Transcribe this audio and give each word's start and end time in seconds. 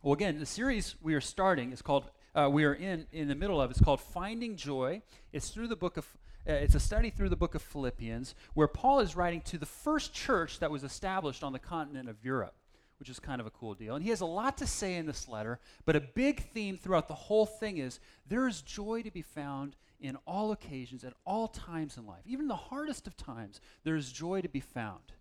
Well, 0.00 0.12
again, 0.12 0.38
the 0.38 0.46
series 0.46 0.94
we 1.02 1.14
are 1.14 1.20
starting 1.20 1.72
is 1.72 1.82
called, 1.82 2.04
uh, 2.32 2.48
we 2.48 2.62
are 2.62 2.72
in, 2.72 3.08
in 3.12 3.26
the 3.26 3.34
middle 3.34 3.60
of, 3.60 3.68
it's 3.72 3.80
called 3.80 4.00
Finding 4.00 4.54
Joy. 4.54 5.02
It's 5.32 5.50
through 5.50 5.66
the 5.66 5.74
book 5.74 5.96
of, 5.96 6.06
uh, 6.48 6.52
it's 6.52 6.76
a 6.76 6.80
study 6.80 7.10
through 7.10 7.30
the 7.30 7.36
book 7.36 7.56
of 7.56 7.62
Philippians, 7.62 8.36
where 8.54 8.68
Paul 8.68 9.00
is 9.00 9.16
writing 9.16 9.40
to 9.46 9.58
the 9.58 9.66
first 9.66 10.14
church 10.14 10.60
that 10.60 10.70
was 10.70 10.84
established 10.84 11.42
on 11.42 11.52
the 11.52 11.58
continent 11.58 12.08
of 12.08 12.24
Europe, 12.24 12.54
which 13.00 13.08
is 13.08 13.18
kind 13.18 13.40
of 13.40 13.48
a 13.48 13.50
cool 13.50 13.74
deal. 13.74 13.96
And 13.96 14.04
he 14.04 14.10
has 14.10 14.20
a 14.20 14.26
lot 14.26 14.56
to 14.58 14.68
say 14.68 14.94
in 14.94 15.06
this 15.06 15.26
letter, 15.26 15.58
but 15.84 15.96
a 15.96 16.00
big 16.00 16.44
theme 16.52 16.78
throughout 16.78 17.08
the 17.08 17.14
whole 17.14 17.46
thing 17.46 17.78
is 17.78 17.98
there 18.24 18.46
is 18.46 18.62
joy 18.62 19.02
to 19.02 19.10
be 19.10 19.22
found 19.22 19.74
in 19.98 20.16
all 20.28 20.52
occasions, 20.52 21.02
at 21.02 21.14
all 21.26 21.48
times 21.48 21.96
in 21.96 22.06
life. 22.06 22.22
Even 22.24 22.46
the 22.46 22.54
hardest 22.54 23.08
of 23.08 23.16
times, 23.16 23.60
there 23.82 23.96
is 23.96 24.12
joy 24.12 24.42
to 24.42 24.48
be 24.48 24.60
found. 24.60 25.12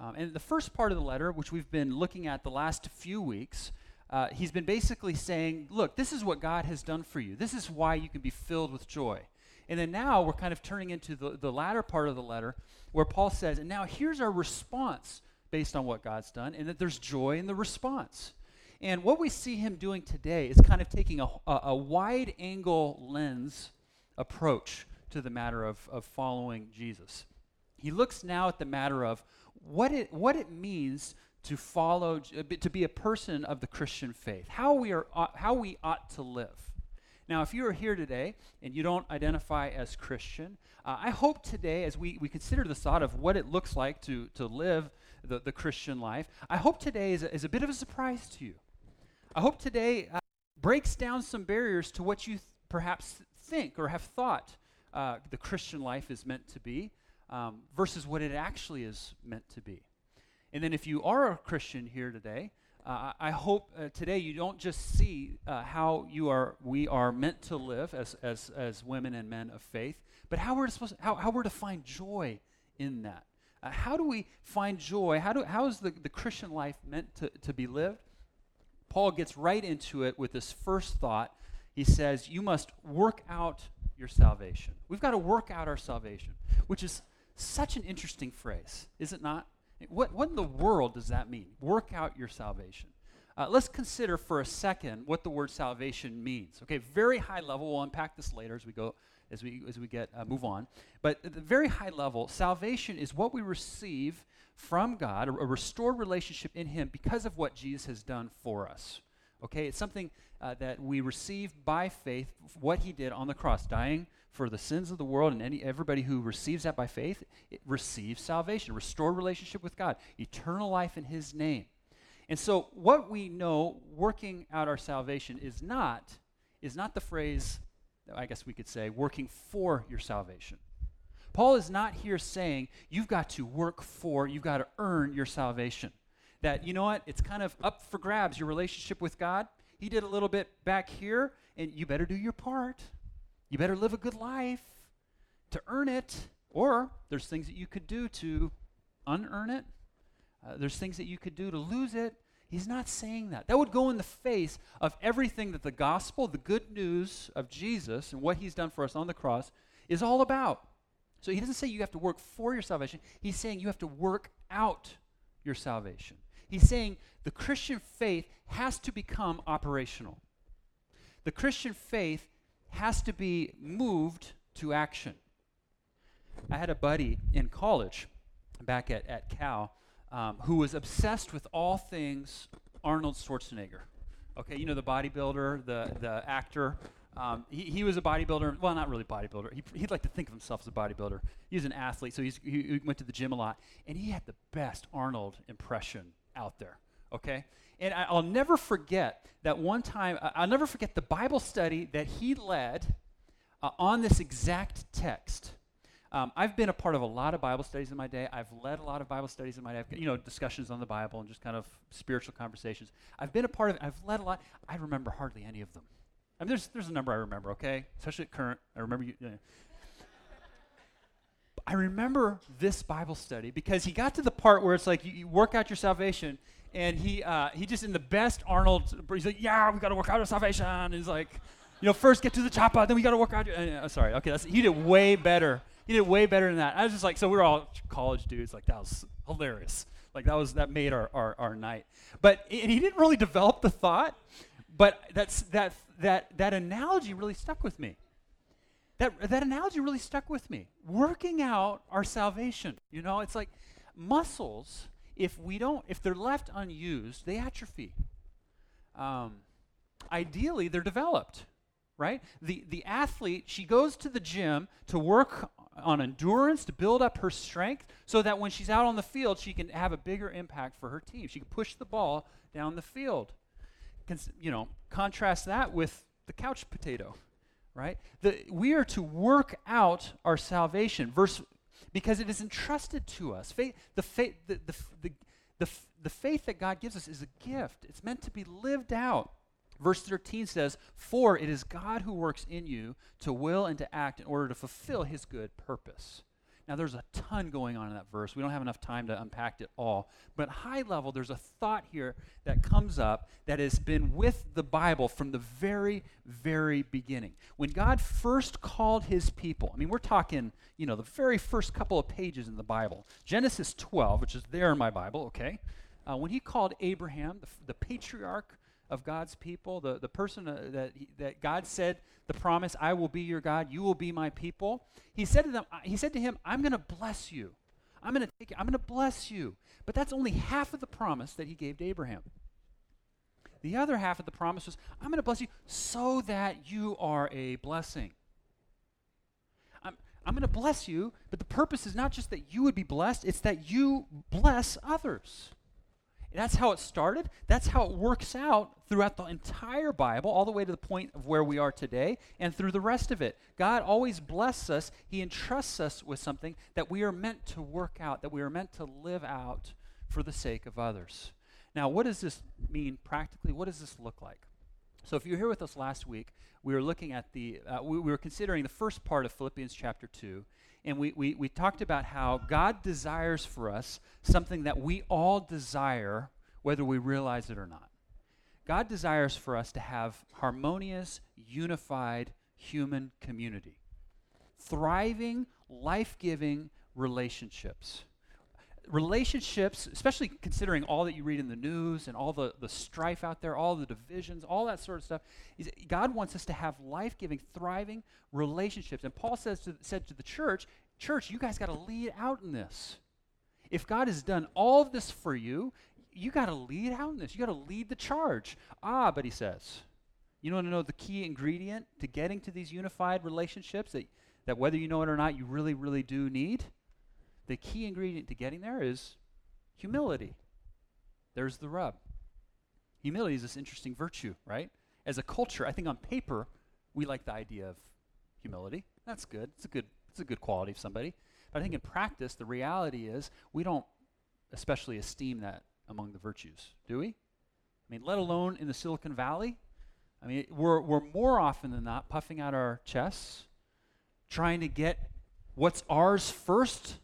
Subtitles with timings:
[0.00, 2.90] Um, and the first part of the letter, which we've been looking at the last
[2.90, 3.70] few weeks,
[4.10, 7.36] uh, he's been basically saying, Look, this is what God has done for you.
[7.36, 9.20] This is why you can be filled with joy.
[9.68, 12.54] And then now we're kind of turning into the, the latter part of the letter
[12.92, 16.78] where Paul says, And now here's our response based on what God's done, and that
[16.78, 18.32] there's joy in the response.
[18.80, 22.34] And what we see him doing today is kind of taking a, a, a wide
[22.38, 23.70] angle lens
[24.18, 27.24] approach to the matter of, of following Jesus.
[27.76, 29.22] He looks now at the matter of
[29.62, 31.14] what it, what it means
[31.46, 35.78] to follow, to be a person of the Christian faith, how we, are, how we
[35.82, 36.72] ought to live.
[37.28, 41.42] Now, if you are here today and you don't identify as Christian, uh, I hope
[41.42, 44.90] today, as we, we consider the thought of what it looks like to, to live
[45.24, 48.28] the, the Christian life, I hope today is a, is a bit of a surprise
[48.38, 48.54] to you.
[49.34, 50.20] I hope today uh,
[50.60, 54.56] breaks down some barriers to what you th- perhaps think or have thought
[54.94, 56.92] uh, the Christian life is meant to be
[57.28, 59.82] um, versus what it actually is meant to be.
[60.52, 62.50] And then if you are a Christian here today,
[62.86, 67.10] uh, I hope uh, today you don't just see uh, how you are, we are
[67.10, 69.96] meant to live as, as, as women and men of faith,
[70.28, 72.38] but how we're, supposed to, how, how we're to find joy
[72.78, 73.24] in that.
[73.62, 75.18] Uh, how do we find joy?
[75.18, 77.98] How, do, how is the, the Christian life meant to, to be lived?
[78.88, 81.32] Paul gets right into it with this first thought.
[81.74, 83.62] He says, You must work out
[83.98, 84.74] your salvation.
[84.88, 86.34] We've got to work out our salvation,
[86.68, 87.02] which is
[87.34, 89.46] such an interesting phrase, is it not?
[89.88, 91.48] What, what in the world does that mean?
[91.60, 92.88] Work out your salvation.
[93.36, 96.60] Uh, let's consider for a second what the word salvation means.
[96.62, 97.70] Okay, very high level.
[97.70, 98.94] We'll unpack this later as we go,
[99.30, 100.66] as we as we get uh, move on.
[101.02, 105.44] But at the very high level, salvation is what we receive from God, a, a
[105.44, 109.02] restored relationship in Him because of what Jesus has done for us.
[109.44, 110.10] Okay, it's something
[110.40, 112.28] uh, that we receive by faith,
[112.58, 115.62] what He did on the cross, dying for the sins of the world, and any,
[115.62, 117.24] everybody who receives that by faith
[117.64, 121.64] receives salvation, restored relationship with God, eternal life in His name.
[122.28, 126.18] And so, what we know working out our salvation is not
[126.62, 127.60] is not the phrase,
[128.14, 130.58] I guess we could say, working for your salvation.
[131.32, 135.26] Paul is not here saying you've got to work for, you've got to earn your
[135.26, 135.92] salvation.
[136.42, 139.46] That, you know what, it's kind of up for grabs, your relationship with God.
[139.78, 142.82] He did a little bit back here, and you better do your part.
[143.48, 144.62] You better live a good life
[145.50, 146.28] to earn it.
[146.50, 148.50] Or there's things that you could do to
[149.06, 149.64] unearn it.
[150.46, 152.14] Uh, there's things that you could do to lose it.
[152.48, 153.48] He's not saying that.
[153.48, 157.50] That would go in the face of everything that the gospel, the good news of
[157.50, 159.50] Jesus and what he's done for us on the cross
[159.88, 160.62] is all about.
[161.20, 163.00] So he doesn't say you have to work for your salvation.
[163.20, 164.94] He's saying you have to work out
[165.42, 166.18] your salvation.
[166.48, 170.18] He's saying the Christian faith has to become operational.
[171.24, 172.28] The Christian faith
[172.70, 175.14] has to be moved to action.
[176.50, 178.08] I had a buddy in college
[178.64, 179.72] back at, at Cal
[180.12, 182.48] um, who was obsessed with all things
[182.84, 183.80] Arnold Schwarzenegger.
[184.38, 186.76] Okay, you know, the bodybuilder, the, the actor.
[187.16, 188.60] Um, he, he was a bodybuilder.
[188.60, 189.52] Well, not really bodybuilder.
[189.54, 191.20] He, he'd like to think of himself as a bodybuilder.
[191.48, 193.58] He was an athlete, so he's, he, he went to the gym a lot.
[193.86, 196.78] And he had the best Arnold impression out there.
[197.12, 197.44] Okay?
[197.78, 202.06] And I, will never forget that one time, I'll never forget the Bible study that
[202.06, 202.94] he led
[203.62, 205.52] uh, on this exact text.
[206.12, 208.28] Um, I've been a part of a lot of Bible studies in my day.
[208.32, 209.80] I've led a lot of Bible studies in my day.
[209.80, 212.92] I've, you know, discussions on the Bible and just kind of spiritual conversations.
[213.18, 213.78] I've been a part of.
[213.80, 214.40] I've led a lot.
[214.68, 215.82] I remember hardly any of them.
[216.40, 217.86] I mean, there's, there's a number I remember, okay?
[217.98, 218.60] Especially at current.
[218.76, 219.14] I remember you.
[219.20, 219.38] know.
[221.66, 225.10] I remember this Bible study because he got to the part where it's like you,
[225.12, 226.38] you work out your salvation,
[226.76, 228.94] and he uh, he just in the best Arnold.
[229.12, 230.66] He's like, yeah, we got to work out our salvation.
[230.66, 231.40] And he's like,
[231.80, 233.46] you know, first get to the chopper, then we got to work out.
[233.46, 235.62] Your, uh, sorry, okay, that's, he did way better.
[235.86, 236.76] He did way better than that.
[236.76, 238.52] I was just like, so we are all college dudes.
[238.52, 239.86] Like that was hilarious.
[240.14, 241.86] Like that was that made our our, our night.
[242.20, 244.14] But and he didn't really develop the thought,
[244.76, 247.96] but that's that that that analogy really stuck with me.
[248.98, 250.68] That that analogy really stuck with me.
[250.86, 252.78] Working out our salvation.
[252.90, 253.48] You know, it's like
[253.94, 257.92] muscles if we don't, if they're left unused, they atrophy.
[258.94, 259.36] Um,
[260.12, 261.46] ideally, they're developed,
[261.98, 262.22] right?
[262.40, 265.50] The, the athlete, she goes to the gym to work
[265.82, 269.38] on endurance, to build up her strength, so that when she's out on the field,
[269.38, 271.28] she can have a bigger impact for her team.
[271.28, 273.32] She can push the ball down the field.
[274.08, 277.14] cons- you know, contrast that with the couch potato,
[277.74, 277.98] right?
[278.22, 281.42] The, we are to work out our salvation, verse,
[281.96, 283.50] because it is entrusted to us.
[283.50, 285.12] Faith, the, faith, the, the, the,
[285.58, 285.68] the,
[286.02, 287.86] the faith that God gives us is a gift.
[287.88, 289.32] It's meant to be lived out.
[289.80, 293.94] Verse 13 says, For it is God who works in you to will and to
[293.94, 296.20] act in order to fulfill his good purpose.
[296.68, 298.34] Now, there's a ton going on in that verse.
[298.34, 300.10] We don't have enough time to unpack it all.
[300.34, 304.64] But high level, there's a thought here that comes up that has been with the
[304.64, 307.34] Bible from the very, very beginning.
[307.56, 311.72] When God first called his people, I mean, we're talking, you know, the very first
[311.72, 315.60] couple of pages in the Bible, Genesis 12, which is there in my Bible, okay?
[316.04, 320.68] Uh, when he called Abraham, the, the patriarch of God's people, the, the person uh,
[320.70, 324.30] that, that God said the promise, I will be your God, you will be my
[324.30, 324.84] people.
[325.14, 327.52] He said to them, uh, he said to him, I'm going to bless you.
[328.02, 329.56] I'm going to take I'm going to bless you.
[329.84, 332.22] But that's only half of the promise that he gave to Abraham.
[333.62, 336.96] The other half of the promise was, I'm going to bless you so that you
[337.00, 338.12] are a blessing.
[339.82, 342.76] I'm, I'm going to bless you, but the purpose is not just that you would
[342.76, 345.50] be blessed, it's that you bless others.
[346.36, 347.30] That's how it started.
[347.46, 351.10] That's how it works out throughout the entire Bible, all the way to the point
[351.14, 353.38] of where we are today, and through the rest of it.
[353.58, 354.90] God always blesses us.
[355.06, 358.50] He entrusts us with something that we are meant to work out, that we are
[358.50, 359.72] meant to live out
[360.08, 361.32] for the sake of others.
[361.74, 363.52] Now, what does this mean practically?
[363.52, 364.45] What does this look like?
[365.06, 367.78] So, if you were here with us last week, we were looking at the, uh,
[367.80, 370.44] we, we were considering the first part of Philippians chapter 2,
[370.84, 375.38] and we, we, we talked about how God desires for us something that we all
[375.38, 376.30] desire,
[376.62, 377.88] whether we realize it or not.
[378.66, 383.78] God desires for us to have harmonious, unified human community,
[384.58, 388.02] thriving, life giving relationships
[388.90, 393.24] relationships, especially considering all that you read in the news and all the, the strife
[393.24, 395.22] out there, all the divisions, all that sort of stuff,
[395.88, 398.02] God wants us to have life giving, thriving
[398.32, 399.04] relationships.
[399.04, 400.66] And Paul says to, said to the church,
[400.98, 402.96] Church, you guys got to lead out in this.
[403.70, 405.72] If God has done all of this for you,
[406.12, 407.34] you got to lead out in this.
[407.34, 408.56] You got to lead the charge.
[408.82, 409.80] Ah, but he says,
[410.40, 414.06] you want to know the key ingredient to getting to these unified relationships that,
[414.46, 416.64] that whether you know it or not, you really, really do need?
[417.46, 419.16] The key ingredient to getting there is
[419.76, 420.34] humility.
[421.34, 421.94] There's the rub.
[423.02, 424.70] Humility is this interesting virtue, right?
[425.04, 426.48] As a culture, I think on paper,
[426.94, 427.76] we like the idea of
[428.40, 428.84] humility.
[429.06, 429.50] That's good.
[429.56, 431.14] It's a good it's a good quality of somebody.
[431.52, 433.84] But I think in practice, the reality is we don't
[434.52, 437.08] especially esteem that among the virtues, do we?
[437.08, 439.58] I mean, let alone in the Silicon Valley.
[440.22, 443.44] I mean, we're, we're more often than not puffing out our chests,
[444.28, 444.98] trying to get
[445.54, 446.96] what's ours first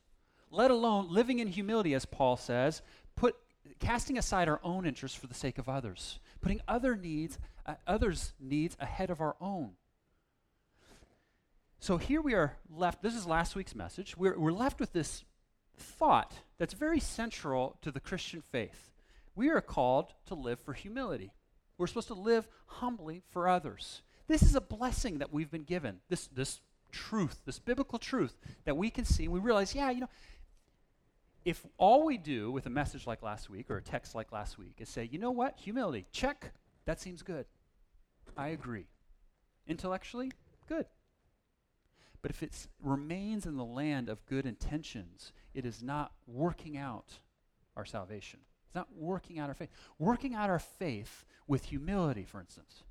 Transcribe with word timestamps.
let 0.52 0.70
alone 0.70 1.08
living 1.10 1.38
in 1.38 1.48
humility, 1.48 1.94
as 1.94 2.04
Paul 2.04 2.36
says, 2.36 2.82
put, 3.16 3.34
casting 3.80 4.18
aside 4.18 4.48
our 4.48 4.60
own 4.62 4.86
interests 4.86 5.18
for 5.18 5.26
the 5.26 5.34
sake 5.34 5.58
of 5.58 5.68
others, 5.68 6.20
putting 6.40 6.60
other 6.68 6.94
needs, 6.94 7.38
uh, 7.66 7.74
others' 7.86 8.34
needs 8.38 8.76
ahead 8.78 9.10
of 9.10 9.20
our 9.20 9.34
own. 9.40 9.70
So 11.80 11.96
here 11.96 12.20
we 12.20 12.34
are 12.34 12.58
left, 12.70 13.02
this 13.02 13.16
is 13.16 13.26
last 13.26 13.56
week's 13.56 13.74
message. 13.74 14.16
We're, 14.16 14.38
we're 14.38 14.52
left 14.52 14.78
with 14.78 14.92
this 14.92 15.24
thought 15.76 16.34
that's 16.58 16.74
very 16.74 17.00
central 17.00 17.78
to 17.82 17.90
the 17.90 17.98
Christian 17.98 18.42
faith. 18.52 18.90
We 19.34 19.48
are 19.48 19.62
called 19.62 20.12
to 20.26 20.34
live 20.34 20.60
for 20.60 20.74
humility. 20.74 21.32
We're 21.78 21.86
supposed 21.86 22.08
to 22.08 22.14
live 22.14 22.46
humbly 22.66 23.22
for 23.30 23.48
others. 23.48 24.02
This 24.28 24.42
is 24.42 24.54
a 24.54 24.60
blessing 24.60 25.18
that 25.18 25.32
we've 25.32 25.50
been 25.50 25.64
given. 25.64 26.00
This, 26.08 26.26
this 26.28 26.60
truth, 26.92 27.40
this 27.46 27.58
biblical 27.58 27.98
truth 27.98 28.36
that 28.64 28.76
we 28.76 28.90
can 28.90 29.04
see. 29.04 29.24
And 29.24 29.32
we 29.32 29.40
realize, 29.40 29.74
yeah, 29.74 29.90
you 29.90 30.00
know, 30.02 30.10
if 31.44 31.66
all 31.76 32.04
we 32.04 32.18
do 32.18 32.50
with 32.50 32.66
a 32.66 32.70
message 32.70 33.06
like 33.06 33.22
last 33.22 33.50
week 33.50 33.70
or 33.70 33.76
a 33.76 33.82
text 33.82 34.14
like 34.14 34.32
last 34.32 34.58
week 34.58 34.76
is 34.78 34.88
say, 34.88 35.08
you 35.10 35.18
know 35.18 35.30
what, 35.30 35.58
humility, 35.58 36.06
check, 36.12 36.52
that 36.84 37.00
seems 37.00 37.22
good. 37.22 37.46
I 38.36 38.48
agree. 38.48 38.86
Intellectually, 39.66 40.32
good. 40.68 40.86
But 42.22 42.30
if 42.30 42.42
it 42.42 42.68
remains 42.82 43.46
in 43.46 43.56
the 43.56 43.64
land 43.64 44.08
of 44.08 44.24
good 44.26 44.46
intentions, 44.46 45.32
it 45.54 45.66
is 45.66 45.82
not 45.82 46.12
working 46.26 46.76
out 46.76 47.18
our 47.76 47.84
salvation. 47.84 48.40
It's 48.66 48.74
not 48.74 48.88
working 48.96 49.38
out 49.38 49.48
our 49.48 49.54
faith. 49.54 49.70
Working 49.98 50.34
out 50.34 50.48
our 50.48 50.60
faith 50.60 51.24
with 51.48 51.64
humility, 51.64 52.24
for 52.24 52.40
instance, 52.40 52.84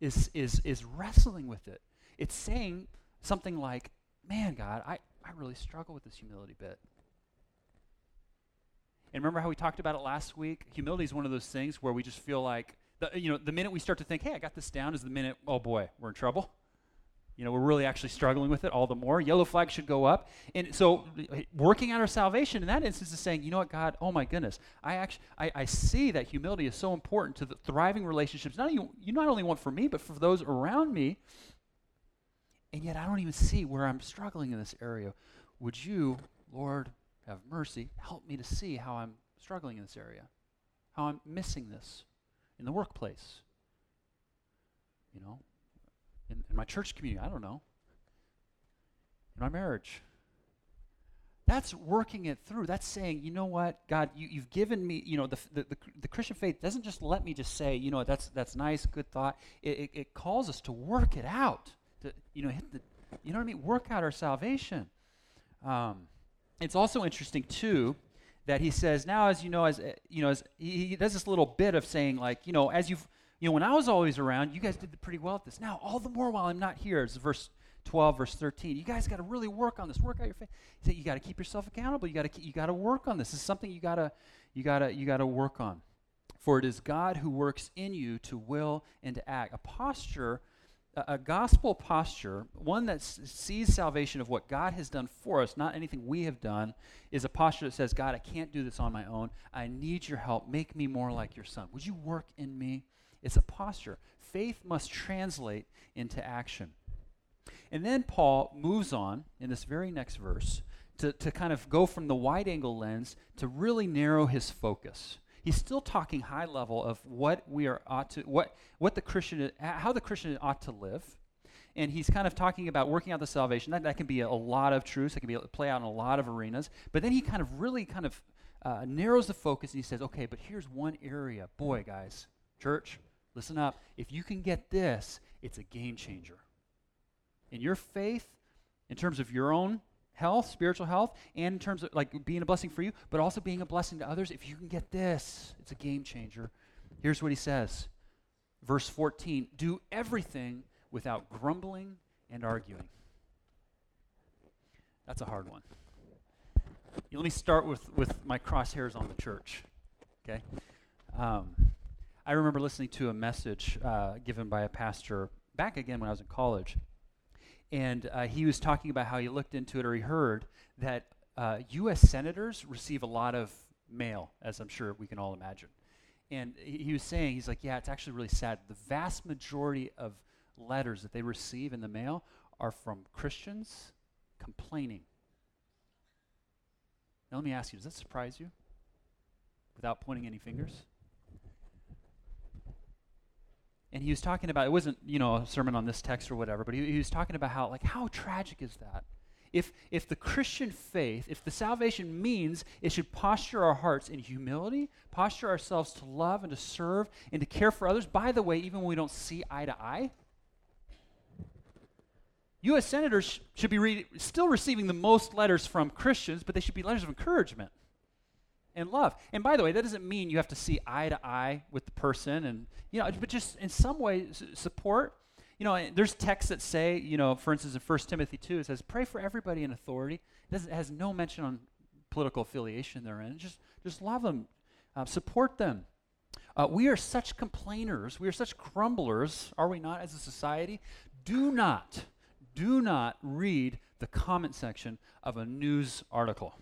is, 0.00 0.30
is, 0.32 0.60
is 0.64 0.84
wrestling 0.84 1.48
with 1.48 1.66
it. 1.66 1.82
It's 2.16 2.34
saying 2.34 2.86
something 3.22 3.58
like, 3.58 3.90
man, 4.28 4.54
God, 4.54 4.82
I, 4.86 4.98
I 5.24 5.30
really 5.36 5.54
struggle 5.54 5.92
with 5.92 6.04
this 6.04 6.16
humility 6.16 6.54
bit. 6.58 6.78
And 9.12 9.22
remember 9.22 9.40
how 9.40 9.48
we 9.48 9.54
talked 9.54 9.80
about 9.80 9.94
it 9.94 10.00
last 10.02 10.36
week? 10.36 10.64
Humility 10.74 11.04
is 11.04 11.14
one 11.14 11.24
of 11.24 11.30
those 11.30 11.46
things 11.46 11.82
where 11.82 11.92
we 11.92 12.02
just 12.02 12.18
feel 12.18 12.42
like, 12.42 12.76
the, 12.98 13.10
you 13.14 13.30
know, 13.30 13.38
the 13.38 13.52
minute 13.52 13.72
we 13.72 13.78
start 13.78 13.98
to 13.98 14.04
think, 14.04 14.22
hey, 14.22 14.34
I 14.34 14.38
got 14.38 14.54
this 14.54 14.70
down, 14.70 14.94
is 14.94 15.02
the 15.02 15.10
minute, 15.10 15.36
oh 15.46 15.58
boy, 15.58 15.88
we're 16.00 16.08
in 16.08 16.14
trouble. 16.14 16.50
You 17.36 17.44
know, 17.44 17.52
we're 17.52 17.60
really 17.60 17.84
actually 17.84 18.08
struggling 18.08 18.50
with 18.50 18.64
it 18.64 18.72
all 18.72 18.86
the 18.86 18.94
more. 18.94 19.20
Yellow 19.20 19.44
flag 19.44 19.70
should 19.70 19.86
go 19.86 20.04
up. 20.04 20.30
And 20.54 20.74
so, 20.74 21.04
working 21.54 21.90
out 21.90 22.00
our 22.00 22.06
salvation 22.06 22.62
in 22.62 22.66
that 22.68 22.82
instance 22.82 23.12
is 23.12 23.20
saying, 23.20 23.42
you 23.42 23.50
know 23.50 23.58
what, 23.58 23.68
God, 23.68 23.96
oh 24.00 24.10
my 24.10 24.24
goodness, 24.24 24.58
I 24.82 24.94
actually, 24.94 25.24
I, 25.38 25.50
I 25.54 25.64
see 25.66 26.10
that 26.12 26.28
humility 26.28 26.66
is 26.66 26.74
so 26.74 26.94
important 26.94 27.36
to 27.36 27.44
the 27.44 27.56
thriving 27.64 28.06
relationships. 28.06 28.56
Not 28.56 28.72
you, 28.72 28.90
you 29.02 29.12
not 29.12 29.28
only 29.28 29.42
want 29.42 29.60
for 29.60 29.70
me, 29.70 29.86
but 29.86 30.00
for 30.00 30.14
those 30.14 30.42
around 30.42 30.94
me. 30.94 31.18
And 32.72 32.82
yet, 32.82 32.96
I 32.96 33.04
don't 33.04 33.18
even 33.18 33.34
see 33.34 33.66
where 33.66 33.86
I'm 33.86 34.00
struggling 34.00 34.52
in 34.52 34.58
this 34.58 34.74
area. 34.80 35.12
Would 35.60 35.84
you, 35.84 36.16
Lord, 36.50 36.90
have 37.26 37.38
mercy, 37.50 37.90
help 37.96 38.26
me 38.28 38.36
to 38.36 38.44
see 38.44 38.76
how 38.76 38.96
I'm 38.96 39.14
struggling 39.40 39.76
in 39.76 39.82
this 39.82 39.96
area, 39.96 40.22
how 40.92 41.04
I'm 41.04 41.20
missing 41.26 41.68
this 41.68 42.04
in 42.58 42.64
the 42.64 42.72
workplace, 42.72 43.40
you 45.14 45.20
know, 45.20 45.38
in, 46.30 46.44
in 46.48 46.56
my 46.56 46.64
church 46.64 46.94
community, 46.94 47.24
I 47.24 47.28
don't 47.28 47.42
know, 47.42 47.62
in 49.36 49.42
my 49.42 49.48
marriage. 49.48 50.02
That's 51.46 51.72
working 51.72 52.24
it 52.24 52.38
through. 52.44 52.66
That's 52.66 52.86
saying, 52.86 53.20
you 53.22 53.30
know 53.30 53.44
what, 53.44 53.78
God, 53.86 54.10
you, 54.16 54.40
have 54.40 54.50
given 54.50 54.84
me, 54.84 55.00
you 55.06 55.16
know, 55.16 55.28
the, 55.28 55.38
the, 55.52 55.62
the, 55.62 55.76
the, 56.00 56.08
Christian 56.08 56.34
faith 56.34 56.60
doesn't 56.60 56.82
just 56.82 57.00
let 57.00 57.24
me 57.24 57.34
just 57.34 57.56
say, 57.56 57.76
you 57.76 57.92
know, 57.92 58.02
that's, 58.02 58.28
that's 58.30 58.56
nice, 58.56 58.84
good 58.84 59.08
thought. 59.12 59.38
It, 59.62 59.78
it, 59.78 59.90
it 59.94 60.14
calls 60.14 60.48
us 60.48 60.60
to 60.62 60.72
work 60.72 61.16
it 61.16 61.24
out, 61.24 61.70
to, 62.02 62.12
you 62.34 62.42
know, 62.42 62.48
hit 62.48 62.72
the, 62.72 62.80
you 63.22 63.32
know 63.32 63.38
what 63.38 63.44
I 63.44 63.46
mean? 63.46 63.62
Work 63.62 63.86
out 63.90 64.02
our 64.02 64.10
salvation. 64.10 64.86
Um, 65.64 66.08
it's 66.60 66.74
also 66.74 67.04
interesting 67.04 67.42
too 67.44 67.96
that 68.46 68.60
he 68.60 68.70
says 68.70 69.06
now, 69.06 69.28
as 69.28 69.44
you 69.44 69.50
know, 69.50 69.64
as 69.64 69.80
eh, 69.80 69.92
you 70.08 70.22
know, 70.22 70.30
as 70.30 70.42
he, 70.58 70.86
he 70.86 70.96
does 70.96 71.12
this 71.12 71.26
little 71.26 71.46
bit 71.46 71.74
of 71.74 71.84
saying 71.84 72.16
like, 72.16 72.46
you 72.46 72.52
know, 72.52 72.70
as 72.70 72.88
you've 72.88 73.06
You 73.40 73.48
know, 73.48 73.52
when 73.52 73.62
I 73.62 73.74
was 73.74 73.88
always 73.88 74.18
around, 74.18 74.54
you 74.54 74.60
guys 74.60 74.76
did 74.76 74.98
pretty 75.00 75.18
well 75.18 75.34
at 75.34 75.44
this. 75.44 75.60
Now, 75.60 75.78
all 75.82 75.98
the 76.00 76.08
more 76.08 76.30
while 76.30 76.46
I'm 76.46 76.58
not 76.58 76.78
here, 76.78 77.02
it's 77.02 77.16
verse 77.16 77.50
12, 77.84 78.18
verse 78.18 78.34
13. 78.34 78.76
You 78.76 78.84
guys 78.84 79.06
got 79.06 79.16
to 79.16 79.22
really 79.22 79.48
work 79.48 79.78
on 79.78 79.88
this. 79.88 80.00
Work 80.00 80.18
out 80.20 80.26
your 80.26 80.34
faith. 80.34 80.48
He 80.80 80.90
said, 80.90 80.94
you 80.96 81.04
got 81.04 81.14
to 81.14 81.20
keep 81.20 81.38
yourself 81.38 81.66
accountable. 81.66 82.08
You 82.08 82.14
got 82.14 82.32
to 82.32 82.40
you 82.40 82.52
got 82.52 82.66
to 82.66 82.74
work 82.74 83.08
on 83.08 83.18
this. 83.18 83.30
This 83.30 83.40
is 83.40 83.46
something 83.46 83.70
you 83.70 83.80
got 83.80 83.96
to 83.96 84.12
you 84.54 84.62
got 84.62 84.78
to 84.80 84.92
you 84.92 85.06
got 85.06 85.18
to 85.18 85.26
work 85.26 85.60
on. 85.60 85.82
For 86.40 86.58
it 86.58 86.64
is 86.64 86.80
God 86.80 87.16
who 87.16 87.30
works 87.30 87.70
in 87.74 87.92
you 87.92 88.18
to 88.20 88.38
will 88.38 88.84
and 89.02 89.14
to 89.16 89.28
act. 89.28 89.52
A 89.52 89.58
posture 89.58 90.40
a, 90.96 91.18
gospel 91.18 91.74
posture, 91.74 92.46
one 92.54 92.86
that 92.86 93.02
sees 93.02 93.74
salvation 93.74 94.20
of 94.20 94.28
what 94.28 94.48
God 94.48 94.72
has 94.74 94.88
done 94.88 95.08
for 95.22 95.42
us, 95.42 95.56
not 95.56 95.74
anything 95.74 96.06
we 96.06 96.24
have 96.24 96.40
done, 96.40 96.74
is 97.10 97.24
a 97.24 97.28
posture 97.28 97.66
that 97.66 97.74
says, 97.74 97.92
God, 97.92 98.14
I 98.14 98.18
can't 98.18 98.52
do 98.52 98.64
this 98.64 98.80
on 98.80 98.92
my 98.92 99.04
own. 99.04 99.30
I 99.52 99.68
need 99.68 100.08
your 100.08 100.18
help. 100.18 100.48
Make 100.48 100.74
me 100.74 100.86
more 100.86 101.12
like 101.12 101.36
your 101.36 101.44
son. 101.44 101.68
Would 101.72 101.86
you 101.86 101.94
work 101.94 102.26
in 102.36 102.58
me? 102.58 102.84
It's 103.22 103.36
a 103.36 103.42
posture. 103.42 103.98
Faith 104.18 104.60
must 104.64 104.90
translate 104.90 105.66
into 105.94 106.24
action. 106.26 106.72
And 107.70 107.84
then 107.84 108.02
Paul 108.02 108.52
moves 108.56 108.92
on 108.92 109.24
in 109.40 109.50
this 109.50 109.64
very 109.64 109.90
next 109.90 110.16
verse 110.16 110.62
to, 110.98 111.12
to 111.12 111.30
kind 111.30 111.52
of 111.52 111.68
go 111.68 111.86
from 111.86 112.06
the 112.06 112.14
wide 112.14 112.48
angle 112.48 112.78
lens 112.78 113.16
to 113.36 113.46
really 113.46 113.86
narrow 113.86 114.26
his 114.26 114.50
focus 114.50 115.18
he's 115.46 115.56
still 115.56 115.80
talking 115.80 116.20
high 116.20 116.44
level 116.44 116.82
of 116.82 116.98
what 117.04 117.44
we 117.48 117.68
are 117.68 117.80
ought 117.86 118.10
to 118.10 118.22
what 118.22 118.54
what 118.78 118.96
the 118.96 119.00
Christian 119.00 119.50
how 119.58 119.92
the 119.92 120.00
Christian 120.00 120.36
ought 120.42 120.60
to 120.62 120.72
live. 120.72 121.04
And 121.76 121.92
he's 121.92 122.10
kind 122.10 122.26
of 122.26 122.34
talking 122.34 122.68
about 122.68 122.88
working 122.88 123.12
out 123.12 123.20
the 123.20 123.26
salvation. 123.26 123.70
That, 123.70 123.82
that 123.82 123.96
can 123.96 124.06
be 124.06 124.20
a, 124.20 124.28
a 124.28 124.30
lot 124.30 124.72
of 124.72 124.82
truths. 124.82 125.14
That 125.14 125.20
can 125.20 125.28
be 125.28 125.36
play 125.52 125.68
out 125.68 125.76
in 125.76 125.82
a 125.86 125.90
lot 125.90 126.18
of 126.18 126.26
arenas. 126.26 126.70
But 126.90 127.02
then 127.02 127.12
he 127.12 127.20
kind 127.20 127.40
of 127.40 127.60
really 127.60 127.84
kind 127.84 128.06
of 128.06 128.20
uh, 128.62 128.84
narrows 128.86 129.26
the 129.26 129.34
focus 129.34 129.72
and 129.72 129.78
he 129.78 129.82
says, 129.82 130.02
okay, 130.02 130.26
but 130.26 130.38
here's 130.40 130.68
one 130.68 130.96
area. 131.02 131.48
Boy, 131.58 131.84
guys, 131.86 132.26
church, 132.60 132.98
listen 133.34 133.58
up. 133.58 133.78
If 133.98 134.10
you 134.10 134.24
can 134.24 134.40
get 134.40 134.70
this, 134.70 135.20
it's 135.42 135.58
a 135.58 135.62
game 135.62 135.96
changer. 135.96 136.38
In 137.52 137.60
your 137.60 137.76
faith, 137.76 138.26
in 138.88 138.96
terms 138.96 139.20
of 139.20 139.30
your 139.30 139.52
own 139.52 139.82
health, 140.16 140.50
spiritual 140.50 140.86
health, 140.86 141.16
and 141.36 141.54
in 141.54 141.58
terms 141.58 141.82
of 141.82 141.94
like 141.94 142.24
being 142.24 142.42
a 142.42 142.46
blessing 142.46 142.70
for 142.70 142.82
you, 142.82 142.92
but 143.10 143.20
also 143.20 143.40
being 143.40 143.60
a 143.60 143.66
blessing 143.66 144.00
to 144.00 144.08
others. 144.08 144.30
If 144.30 144.48
you 144.48 144.56
can 144.56 144.66
get 144.66 144.90
this, 144.90 145.54
it's 145.60 145.70
a 145.70 145.76
game 145.76 146.02
changer. 146.02 146.50
Here's 147.02 147.22
what 147.22 147.30
he 147.30 147.36
says 147.36 147.88
Verse 148.66 148.88
14 148.88 149.48
Do 149.56 149.80
everything 149.92 150.64
without 150.90 151.30
grumbling 151.30 151.96
and 152.30 152.44
arguing. 152.44 152.84
That's 155.06 155.20
a 155.20 155.26
hard 155.26 155.48
one. 155.48 155.62
Let 157.12 157.22
me 157.22 157.30
start 157.30 157.66
with, 157.66 157.94
with 157.96 158.24
my 158.26 158.38
crosshairs 158.38 158.96
on 158.96 159.08
the 159.08 159.22
church. 159.22 159.62
Okay? 160.28 160.42
Um, 161.16 161.50
I 162.26 162.32
remember 162.32 162.58
listening 162.58 162.88
to 162.88 163.10
a 163.10 163.14
message 163.14 163.78
uh, 163.84 164.14
given 164.24 164.48
by 164.48 164.62
a 164.62 164.68
pastor 164.68 165.30
back 165.54 165.76
again 165.76 166.00
when 166.00 166.08
I 166.08 166.12
was 166.12 166.20
in 166.20 166.26
college 166.26 166.76
and 167.72 168.08
uh, 168.12 168.26
he 168.26 168.46
was 168.46 168.60
talking 168.60 168.90
about 168.90 169.06
how 169.06 169.18
he 169.18 169.28
looked 169.28 169.54
into 169.54 169.78
it 169.78 169.86
or 169.86 169.94
he 169.94 170.00
heard 170.00 170.46
that 170.78 171.06
uh, 171.36 171.58
U.S. 171.70 172.00
senators 172.00 172.64
receive 172.64 173.02
a 173.02 173.06
lot 173.06 173.34
of 173.34 173.52
mail, 173.90 174.30
as 174.42 174.60
I'm 174.60 174.68
sure 174.68 174.94
we 174.94 175.06
can 175.06 175.18
all 175.18 175.34
imagine. 175.34 175.68
And 176.30 176.54
he, 176.58 176.78
he 176.78 176.92
was 176.92 177.02
saying, 177.02 177.34
he's 177.34 177.48
like, 177.48 177.58
yeah, 177.62 177.76
it's 177.76 177.88
actually 177.88 178.14
really 178.14 178.28
sad. 178.28 178.58
The 178.68 178.76
vast 178.88 179.26
majority 179.26 179.90
of 179.98 180.14
letters 180.56 181.02
that 181.02 181.12
they 181.12 181.22
receive 181.22 181.72
in 181.72 181.80
the 181.80 181.88
mail 181.88 182.24
are 182.58 182.72
from 182.72 183.00
Christians 183.12 183.92
complaining. 184.42 185.02
Now, 187.30 187.38
let 187.38 187.44
me 187.44 187.52
ask 187.52 187.72
you, 187.72 187.78
does 187.78 187.84
that 187.84 187.92
surprise 187.92 188.40
you? 188.40 188.50
Without 189.74 190.00
pointing 190.00 190.26
any 190.26 190.38
fingers? 190.38 190.84
And 193.92 194.02
he 194.02 194.10
was 194.10 194.20
talking 194.20 194.50
about 194.50 194.66
it 194.66 194.72
wasn't 194.72 194.98
you 195.04 195.18
know 195.18 195.36
a 195.36 195.46
sermon 195.46 195.74
on 195.74 195.86
this 195.86 196.02
text 196.02 196.30
or 196.30 196.36
whatever 196.36 196.64
but 196.64 196.74
he, 196.74 196.84
he, 196.92 196.98
was 196.98 197.10
talking 197.10 197.36
about 197.36 197.50
how 197.50 197.68
like 197.68 197.82
how 197.82 198.08
tragic 198.08 198.62
is 198.62 198.76
that? 198.76 199.04
If 199.52 199.72
if 199.90 200.06
the 200.08 200.16
christian 200.16 200.70
faith 200.70 201.26
if 201.28 201.42
the 201.44 201.50
salvation 201.50 202.20
means 202.20 202.64
it 202.82 202.92
should 202.92 203.10
posture 203.12 203.64
our 203.64 203.74
hearts 203.74 204.08
in 204.08 204.18
humility 204.18 204.90
posture 205.10 205.48
ourselves 205.48 205.92
to 205.94 206.04
love 206.04 206.42
and 206.44 206.50
to 206.50 206.56
serve 206.56 207.08
and 207.32 207.40
to 207.40 207.46
care 207.46 207.70
for 207.70 207.88
others 207.88 208.04
by 208.06 208.32
the 208.32 208.42
way 208.42 208.58
even 208.58 208.80
when 208.80 208.88
we 208.88 208.94
don't 208.94 209.10
see 209.10 209.42
eye 209.50 209.64
to 209.64 209.80
eye 209.80 210.10
u.s 212.60 212.84
senators 212.84 213.40
should 213.54 213.70
be 213.70 213.78
re- 213.78 214.06
still 214.18 214.48
receiving 214.48 214.88
the 214.88 214.92
most 214.92 215.32
letters 215.32 215.66
from 215.66 215.88
christians 215.88 216.42
but 216.42 216.54
they 216.54 216.60
should 216.60 216.74
be 216.74 216.82
letters 216.82 217.02
of 217.02 217.08
encouragement 217.08 217.70
and 218.76 218.90
love. 218.90 219.14
And 219.32 219.42
by 219.42 219.56
the 219.56 219.64
way, 219.64 219.72
that 219.72 219.82
doesn't 219.82 220.06
mean 220.06 220.30
you 220.30 220.36
have 220.36 220.48
to 220.48 220.54
see 220.54 220.78
eye 220.86 221.08
to 221.08 221.26
eye 221.26 221.64
with 221.70 221.86
the 221.86 221.92
person 221.92 222.44
and, 222.44 222.66
you 222.90 223.00
know, 223.00 223.10
but 223.18 223.28
just 223.28 223.56
in 223.58 223.68
some 223.68 223.98
way 223.98 224.28
support. 224.54 225.14
You 225.58 225.64
know, 225.64 225.88
there's 225.94 226.14
texts 226.14 226.50
that 226.50 226.60
say, 226.60 226.98
you 226.98 227.16
know, 227.16 227.34
for 227.34 227.50
instance, 227.50 227.74
in 227.74 227.80
1 227.84 227.98
Timothy 228.00 228.36
2, 228.36 228.58
it 228.58 228.66
says, 228.66 228.82
pray 228.82 229.06
for 229.06 229.18
everybody 229.18 229.64
in 229.64 229.72
authority. 229.72 230.16
It, 230.16 230.52
doesn't, 230.52 230.70
it 230.70 230.74
has 230.74 230.90
no 230.90 231.14
mention 231.14 231.44
on 231.44 231.60
political 232.10 232.42
affiliation 232.42 233.04
therein. 233.04 233.38
Just, 233.38 233.58
just 233.82 234.02
love 234.02 234.22
them, 234.22 234.46
uh, 234.94 235.06
support 235.06 235.56
them. 235.56 235.86
Uh, 236.56 236.66
we 236.68 236.88
are 236.88 236.96
such 236.96 237.36
complainers. 237.38 238.20
We 238.20 238.28
are 238.28 238.32
such 238.32 238.56
crumblers, 238.58 239.50
are 239.56 239.68
we 239.68 239.78
not, 239.78 240.02
as 240.02 240.12
a 240.14 240.18
society? 240.18 240.80
Do 241.24 241.50
not, 241.52 242.04
do 242.54 242.82
not 242.82 243.16
read 243.22 243.78
the 243.98 244.06
comment 244.06 244.54
section 244.54 244.98
of 245.22 245.36
a 245.36 245.46
news 245.46 246.04
article. 246.12 246.54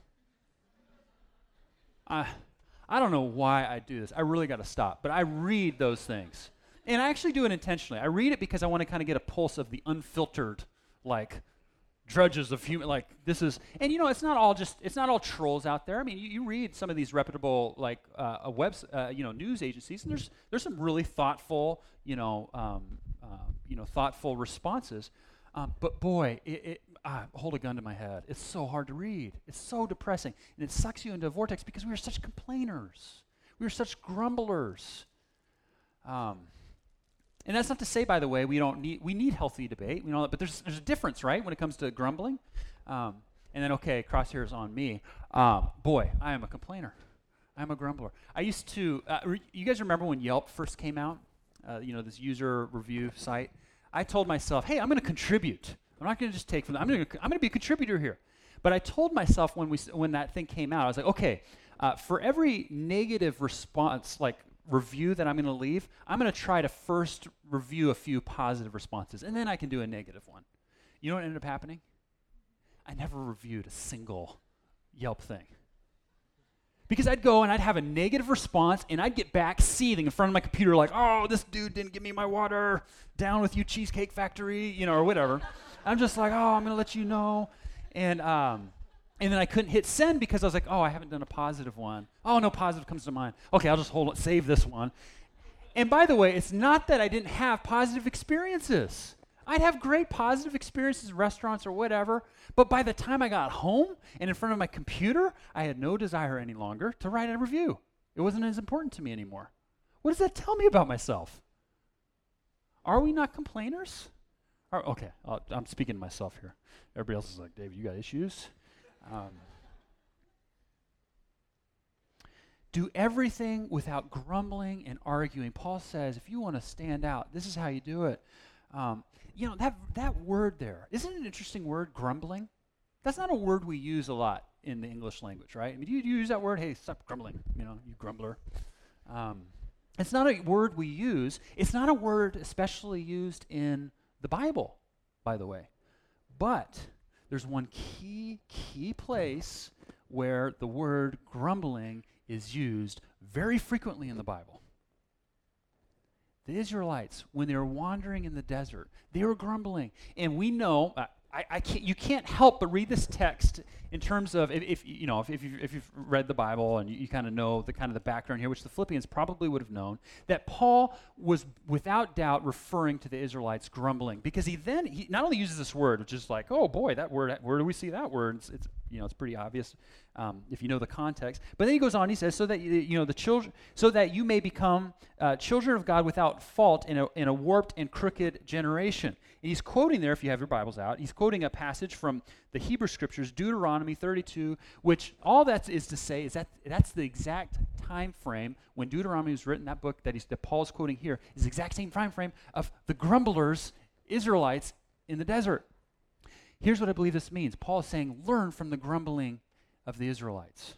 I, 2.06 2.26
I 2.88 3.00
don't 3.00 3.10
know 3.10 3.22
why 3.22 3.66
I 3.66 3.78
do 3.78 4.00
this. 4.00 4.12
I 4.16 4.20
really 4.20 4.46
got 4.46 4.56
to 4.56 4.64
stop. 4.64 5.02
But 5.02 5.10
I 5.10 5.20
read 5.20 5.78
those 5.78 6.00
things. 6.04 6.50
And 6.86 7.00
I 7.00 7.08
actually 7.08 7.32
do 7.32 7.44
it 7.44 7.52
intentionally. 7.52 8.00
I 8.00 8.06
read 8.06 8.32
it 8.32 8.40
because 8.40 8.62
I 8.62 8.66
want 8.66 8.82
to 8.82 8.84
kind 8.84 9.02
of 9.02 9.06
get 9.06 9.16
a 9.16 9.20
pulse 9.20 9.56
of 9.56 9.70
the 9.70 9.82
unfiltered, 9.86 10.64
like, 11.02 11.40
drudges 12.06 12.52
of 12.52 12.62
human 12.62 12.86
like 12.86 13.06
this 13.24 13.40
is 13.40 13.58
and 13.80 13.90
you 13.90 13.98
know 13.98 14.08
it's 14.08 14.22
not 14.22 14.36
all 14.36 14.52
just 14.52 14.76
it's 14.82 14.94
not 14.94 15.08
all 15.08 15.18
trolls 15.18 15.64
out 15.64 15.86
there 15.86 15.98
i 15.98 16.02
mean 16.02 16.18
you, 16.18 16.28
you 16.28 16.44
read 16.44 16.74
some 16.74 16.90
of 16.90 16.96
these 16.96 17.14
reputable 17.14 17.74
like 17.78 17.98
uh, 18.16 18.38
a 18.44 18.50
web 18.50 18.74
uh, 18.92 19.10
you 19.12 19.24
know 19.24 19.32
news 19.32 19.62
agencies 19.62 20.02
and 20.02 20.10
there's 20.10 20.30
there's 20.50 20.62
some 20.62 20.78
really 20.78 21.02
thoughtful 21.02 21.82
you 22.04 22.14
know 22.14 22.50
um, 22.52 22.82
uh, 23.22 23.26
you 23.66 23.74
know 23.74 23.86
thoughtful 23.86 24.36
responses 24.36 25.10
um, 25.54 25.72
but 25.80 25.98
boy 25.98 26.38
it, 26.44 26.64
it, 26.64 26.80
ah, 27.04 27.26
hold 27.34 27.54
a 27.54 27.58
gun 27.58 27.76
to 27.76 27.82
my 27.82 27.94
head. 27.94 28.24
It's 28.28 28.42
so 28.42 28.66
hard 28.66 28.86
to 28.88 28.94
read. 28.94 29.32
It's 29.46 29.58
so 29.60 29.86
depressing. 29.86 30.34
And 30.56 30.64
it 30.64 30.70
sucks 30.70 31.04
you 31.04 31.12
into 31.12 31.26
a 31.26 31.30
vortex 31.30 31.62
because 31.62 31.84
we 31.84 31.92
are 31.92 31.96
such 31.96 32.22
complainers. 32.22 33.22
We 33.58 33.66
are 33.66 33.70
such 33.70 34.00
grumblers. 34.00 35.06
Um, 36.06 36.40
and 37.46 37.56
that's 37.56 37.68
not 37.68 37.78
to 37.80 37.84
say, 37.84 38.04
by 38.04 38.20
the 38.20 38.28
way, 38.28 38.44
we 38.44 38.58
don't 38.58 38.80
need 38.80 39.00
we 39.02 39.12
need 39.12 39.34
healthy 39.34 39.68
debate. 39.68 40.04
We 40.04 40.10
know 40.10 40.22
that, 40.22 40.30
but 40.30 40.38
there's 40.38 40.62
there's 40.62 40.78
a 40.78 40.82
difference, 40.82 41.22
right, 41.22 41.44
when 41.44 41.52
it 41.52 41.58
comes 41.58 41.76
to 41.78 41.90
grumbling. 41.90 42.38
Um, 42.86 43.16
and 43.52 43.62
then 43.62 43.72
okay, 43.72 44.04
crosshairs 44.10 44.52
on 44.52 44.74
me. 44.74 45.02
Um, 45.30 45.68
boy, 45.82 46.10
I 46.20 46.32
am 46.32 46.42
a 46.42 46.46
complainer. 46.46 46.94
I'm 47.56 47.70
a 47.70 47.76
grumbler. 47.76 48.12
I 48.34 48.40
used 48.40 48.66
to. 48.68 49.02
Uh, 49.06 49.20
re- 49.26 49.42
you 49.52 49.64
guys 49.64 49.80
remember 49.80 50.04
when 50.04 50.20
Yelp 50.20 50.48
first 50.48 50.78
came 50.78 50.96
out? 50.96 51.18
Uh, 51.68 51.78
you 51.78 51.92
know 51.92 52.02
this 52.02 52.18
user 52.18 52.66
review 52.66 53.12
site. 53.14 53.50
I 53.92 54.04
told 54.04 54.26
myself, 54.26 54.64
hey, 54.64 54.80
I'm 54.80 54.88
going 54.88 54.98
to 54.98 55.06
contribute. 55.06 55.76
I'm 56.00 56.06
not 56.06 56.18
going 56.18 56.30
to 56.30 56.34
just 56.34 56.48
take 56.48 56.66
from 56.66 56.74
them. 56.74 56.82
I'm 56.82 56.88
going 56.88 57.04
to 57.04 57.38
be 57.38 57.46
a 57.46 57.50
contributor 57.50 57.98
here. 57.98 58.18
But 58.62 58.72
I 58.72 58.78
told 58.78 59.12
myself 59.12 59.56
when 59.56 59.68
we 59.68 59.78
when 59.92 60.12
that 60.12 60.32
thing 60.32 60.46
came 60.46 60.72
out, 60.72 60.84
I 60.84 60.86
was 60.86 60.96
like, 60.96 61.06
okay, 61.06 61.42
uh, 61.80 61.96
for 61.96 62.20
every 62.20 62.66
negative 62.70 63.42
response, 63.42 64.18
like 64.20 64.38
review 64.70 65.14
that 65.14 65.26
I'm 65.28 65.36
going 65.36 65.44
to 65.44 65.52
leave, 65.52 65.86
I'm 66.06 66.18
going 66.18 66.30
to 66.30 66.36
try 66.38 66.62
to 66.62 66.68
first 66.68 67.28
review 67.50 67.90
a 67.90 67.94
few 67.94 68.20
positive 68.22 68.74
responses, 68.74 69.22
and 69.22 69.36
then 69.36 69.48
I 69.48 69.56
can 69.56 69.68
do 69.68 69.82
a 69.82 69.86
negative 69.86 70.22
one. 70.26 70.44
You 71.00 71.10
know 71.10 71.16
what 71.16 71.24
ended 71.24 71.36
up 71.36 71.44
happening? 71.44 71.80
I 72.86 72.94
never 72.94 73.22
reviewed 73.22 73.66
a 73.66 73.70
single 73.70 74.40
Yelp 74.96 75.20
thing. 75.20 75.44
Because 76.86 77.08
I'd 77.08 77.22
go 77.22 77.42
and 77.42 77.50
I'd 77.50 77.60
have 77.60 77.76
a 77.76 77.80
negative 77.80 78.28
response 78.28 78.84
and 78.90 79.00
I'd 79.00 79.14
get 79.14 79.32
back 79.32 79.60
seething 79.60 80.04
in 80.04 80.10
front 80.10 80.30
of 80.30 80.34
my 80.34 80.40
computer, 80.40 80.76
like, 80.76 80.90
oh, 80.94 81.26
this 81.28 81.42
dude 81.44 81.74
didn't 81.74 81.92
give 81.92 82.02
me 82.02 82.12
my 82.12 82.26
water, 82.26 82.82
down 83.16 83.40
with 83.40 83.56
you, 83.56 83.64
Cheesecake 83.64 84.12
Factory, 84.12 84.68
you 84.68 84.86
know, 84.86 84.92
or 84.92 85.02
whatever. 85.02 85.40
I'm 85.84 85.98
just 85.98 86.16
like, 86.16 86.32
oh, 86.32 86.54
I'm 86.54 86.62
going 86.62 86.72
to 86.72 86.76
let 86.76 86.94
you 86.94 87.04
know. 87.04 87.50
And, 87.92 88.20
um, 88.20 88.72
and 89.20 89.32
then 89.32 89.38
I 89.38 89.46
couldn't 89.46 89.70
hit 89.70 89.86
send 89.86 90.20
because 90.20 90.42
I 90.42 90.46
was 90.46 90.54
like, 90.54 90.66
oh, 90.68 90.80
I 90.80 90.88
haven't 90.88 91.10
done 91.10 91.22
a 91.22 91.26
positive 91.26 91.76
one. 91.76 92.08
Oh, 92.24 92.38
no 92.38 92.50
positive 92.50 92.86
comes 92.86 93.04
to 93.04 93.12
mind. 93.12 93.34
Okay, 93.52 93.68
I'll 93.68 93.76
just 93.76 93.90
hold 93.90 94.08
it, 94.10 94.16
save 94.16 94.46
this 94.46 94.66
one. 94.66 94.90
And 95.76 95.90
by 95.90 96.06
the 96.06 96.14
way, 96.14 96.34
it's 96.34 96.52
not 96.52 96.86
that 96.88 97.00
I 97.00 97.08
didn't 97.08 97.28
have 97.28 97.62
positive 97.62 98.06
experiences. 98.06 99.16
I'd 99.46 99.60
have 99.60 99.80
great 99.80 100.08
positive 100.08 100.54
experiences 100.54 101.10
in 101.10 101.16
restaurants 101.16 101.66
or 101.66 101.72
whatever, 101.72 102.22
but 102.56 102.70
by 102.70 102.82
the 102.82 102.92
time 102.92 103.20
I 103.20 103.28
got 103.28 103.50
home 103.50 103.96
and 104.18 104.30
in 104.30 104.34
front 104.34 104.52
of 104.52 104.58
my 104.58 104.66
computer, 104.66 105.34
I 105.54 105.64
had 105.64 105.78
no 105.78 105.96
desire 105.96 106.38
any 106.38 106.54
longer 106.54 106.94
to 107.00 107.10
write 107.10 107.28
a 107.28 107.36
review. 107.36 107.78
It 108.16 108.22
wasn't 108.22 108.44
as 108.44 108.58
important 108.58 108.92
to 108.94 109.02
me 109.02 109.12
anymore. 109.12 109.50
What 110.02 110.12
does 110.12 110.18
that 110.18 110.34
tell 110.34 110.56
me 110.56 110.66
about 110.66 110.88
myself? 110.88 111.42
Are 112.84 113.00
we 113.00 113.12
not 113.12 113.34
complainers? 113.34 114.08
Are, 114.74 114.82
okay, 114.86 115.12
i 115.24 115.38
am 115.52 115.66
speaking 115.66 115.94
to 115.94 116.00
myself 116.00 116.36
here. 116.40 116.56
Everybody 116.96 117.14
else 117.14 117.30
is 117.30 117.38
like, 117.38 117.54
David, 117.54 117.76
you 117.76 117.84
got 117.84 117.94
issues? 117.94 118.48
Um, 119.08 119.30
do 122.72 122.90
everything 122.92 123.68
without 123.70 124.10
grumbling 124.10 124.82
and 124.88 124.98
arguing. 125.06 125.52
Paul 125.52 125.78
says, 125.78 126.16
if 126.16 126.28
you 126.28 126.40
want 126.40 126.56
to 126.56 126.60
stand 126.60 127.04
out, 127.04 127.32
this 127.32 127.46
is 127.46 127.54
how 127.54 127.68
you 127.68 127.80
do 127.80 128.06
it. 128.06 128.20
Um, 128.72 129.04
you 129.36 129.48
know, 129.48 129.54
that, 129.60 129.76
that 129.94 130.16
word 130.16 130.56
there, 130.58 130.88
isn't 130.90 131.08
it 131.08 131.20
an 131.20 131.24
interesting 131.24 131.64
word, 131.64 131.90
grumbling? 131.94 132.48
That's 133.04 133.16
not 133.16 133.30
a 133.30 133.36
word 133.36 133.64
we 133.64 133.76
use 133.76 134.08
a 134.08 134.14
lot 134.14 134.42
in 134.64 134.80
the 134.80 134.88
English 134.88 135.22
language, 135.22 135.54
right? 135.54 135.72
I 135.72 135.76
mean, 135.76 135.86
do 135.86 135.92
you, 135.92 136.02
do 136.02 136.08
you 136.08 136.16
use 136.16 136.30
that 136.30 136.42
word? 136.42 136.58
Hey, 136.58 136.74
stop 136.74 137.06
grumbling, 137.06 137.38
you 137.56 137.64
know, 137.64 137.78
you 137.86 137.94
grumbler. 137.96 138.38
Um, 139.08 139.42
it's 140.00 140.12
not 140.12 140.28
a 140.28 140.40
word 140.40 140.76
we 140.76 140.88
use. 140.88 141.38
It's 141.56 141.72
not 141.72 141.88
a 141.88 141.94
word 141.94 142.34
especially 142.34 143.00
used 143.00 143.46
in 143.48 143.92
the 144.24 144.28
Bible, 144.28 144.78
by 145.22 145.36
the 145.36 145.46
way. 145.46 145.68
But 146.38 146.86
there's 147.28 147.46
one 147.46 147.68
key, 147.70 148.40
key 148.48 148.94
place 148.94 149.70
where 150.08 150.54
the 150.58 150.66
word 150.66 151.18
grumbling 151.30 152.04
is 152.26 152.56
used 152.56 153.02
very 153.20 153.58
frequently 153.58 154.08
in 154.08 154.16
the 154.16 154.24
Bible. 154.24 154.62
The 156.46 156.56
Israelites, 156.56 157.24
when 157.32 157.48
they 157.48 157.54
were 157.54 157.66
wandering 157.66 158.24
in 158.24 158.34
the 158.34 158.40
desert, 158.40 158.88
they 159.12 159.24
were 159.24 159.34
grumbling. 159.34 159.90
And 160.16 160.38
we 160.38 160.50
know, 160.50 160.94
uh, 160.96 161.04
I, 161.34 161.44
I 161.50 161.60
can't, 161.60 161.82
you 161.82 161.94
can't 161.94 162.26
help 162.28 162.60
but 162.60 162.68
read 162.68 162.88
this 162.88 163.06
text 163.06 163.60
in 163.90 164.00
terms 164.00 164.34
of 164.34 164.50
if, 164.50 164.62
if 164.62 164.86
you 164.86 165.06
know 165.06 165.20
if, 165.20 165.30
if, 165.30 165.42
you, 165.42 165.58
if 165.60 165.72
you've 165.72 165.90
read 165.94 166.28
the 166.28 166.34
Bible 166.34 166.78
and 166.78 166.88
you, 166.88 166.96
you 166.96 167.08
kind 167.08 167.26
of 167.26 167.32
know 167.32 167.62
the 167.62 167.72
kind 167.72 167.90
of 167.90 167.94
the 167.94 168.00
background 168.00 168.40
here, 168.40 168.48
which 168.48 168.62
the 168.62 168.68
Philippians 168.68 169.06
probably 169.06 169.48
would 169.48 169.60
have 169.60 169.70
known, 169.70 169.98
that 170.28 170.46
Paul 170.46 170.96
was 171.18 171.44
without 171.66 172.14
doubt 172.14 172.44
referring 172.44 172.98
to 173.00 173.08
the 173.08 173.16
Israelites 173.16 173.68
grumbling 173.68 174.20
because 174.20 174.46
he 174.46 174.56
then 174.56 174.86
he 174.86 175.06
not 175.10 175.24
only 175.24 175.36
uses 175.36 175.58
this 175.58 175.74
word, 175.74 176.00
which 176.00 176.12
is 176.12 176.30
like 176.30 176.46
oh 176.50 176.68
boy 176.68 176.94
that 176.94 177.10
word 177.10 177.36
where 177.42 177.58
do 177.58 177.64
we 177.64 177.72
see 177.72 177.90
that 177.90 178.10
word? 178.10 178.36
It's, 178.36 178.48
it's 178.50 178.68
you 178.90 179.00
know 179.00 179.04
it's 179.04 179.14
pretty 179.14 179.36
obvious 179.36 179.74
um, 180.16 180.42
if 180.50 180.62
you 180.62 180.68
know 180.68 180.78
the 180.78 180.86
context. 180.86 181.42
But 181.56 181.66
then 181.66 181.74
he 181.74 181.78
goes 181.78 181.94
on. 181.94 182.08
He 182.08 182.14
says 182.14 182.34
so 182.34 182.46
that 182.46 182.60
you 182.60 182.98
know 182.98 183.04
the 183.04 183.14
children 183.14 183.52
so 183.74 183.90
that 183.90 184.14
you 184.14 184.24
may 184.24 184.40
become 184.40 184.94
uh, 185.20 185.36
children 185.36 185.76
of 185.76 185.84
God 185.84 186.04
without 186.04 186.42
fault 186.42 186.88
in 186.88 186.98
a 186.98 187.06
in 187.16 187.28
a 187.28 187.32
warped 187.32 187.74
and 187.76 187.90
crooked 187.90 188.46
generation. 188.46 189.16
And 189.44 189.48
he's 189.48 189.60
quoting 189.60 190.00
there, 190.00 190.12
if 190.12 190.24
you 190.24 190.30
have 190.30 190.40
your 190.40 190.46
Bibles 190.46 190.78
out, 190.78 190.98
he's 190.98 191.12
quoting 191.12 191.44
a 191.44 191.50
passage 191.50 191.94
from 191.94 192.22
the 192.52 192.58
Hebrew 192.58 192.88
Scriptures, 192.88 193.30
Deuteronomy 193.30 193.94
32, 193.94 194.56
which 194.80 195.14
all 195.22 195.44
that 195.44 195.68
is 195.68 195.86
to 195.88 195.98
say 195.98 196.24
is 196.24 196.32
that 196.32 196.48
that's 196.64 196.92
the 196.92 197.02
exact 197.02 197.58
time 197.86 198.12
frame 198.12 198.56
when 198.74 198.88
Deuteronomy 198.88 199.32
was 199.32 199.46
written. 199.46 199.66
That 199.66 199.80
book 199.82 200.02
that, 200.04 200.14
he's, 200.14 200.24
that 200.26 200.40
Paul's 200.40 200.70
quoting 200.70 200.96
here 200.96 201.20
is 201.36 201.42
the 201.42 201.48
exact 201.48 201.74
same 201.74 201.90
time 201.90 202.10
frame 202.10 202.32
of 202.54 202.72
the 202.86 202.94
grumblers, 202.94 203.72
Israelites 204.06 204.72
in 205.08 205.18
the 205.18 205.24
desert. 205.24 205.66
Here's 206.60 206.80
what 206.80 206.88
I 206.88 206.92
believe 206.92 207.12
this 207.12 207.30
means. 207.30 207.54
Paul 207.54 207.80
is 207.80 207.86
saying, 207.86 208.22
learn 208.24 208.50
from 208.50 208.70
the 208.70 208.78
grumbling 208.78 209.40
of 209.86 209.98
the 209.98 210.08
Israelites. 210.08 210.74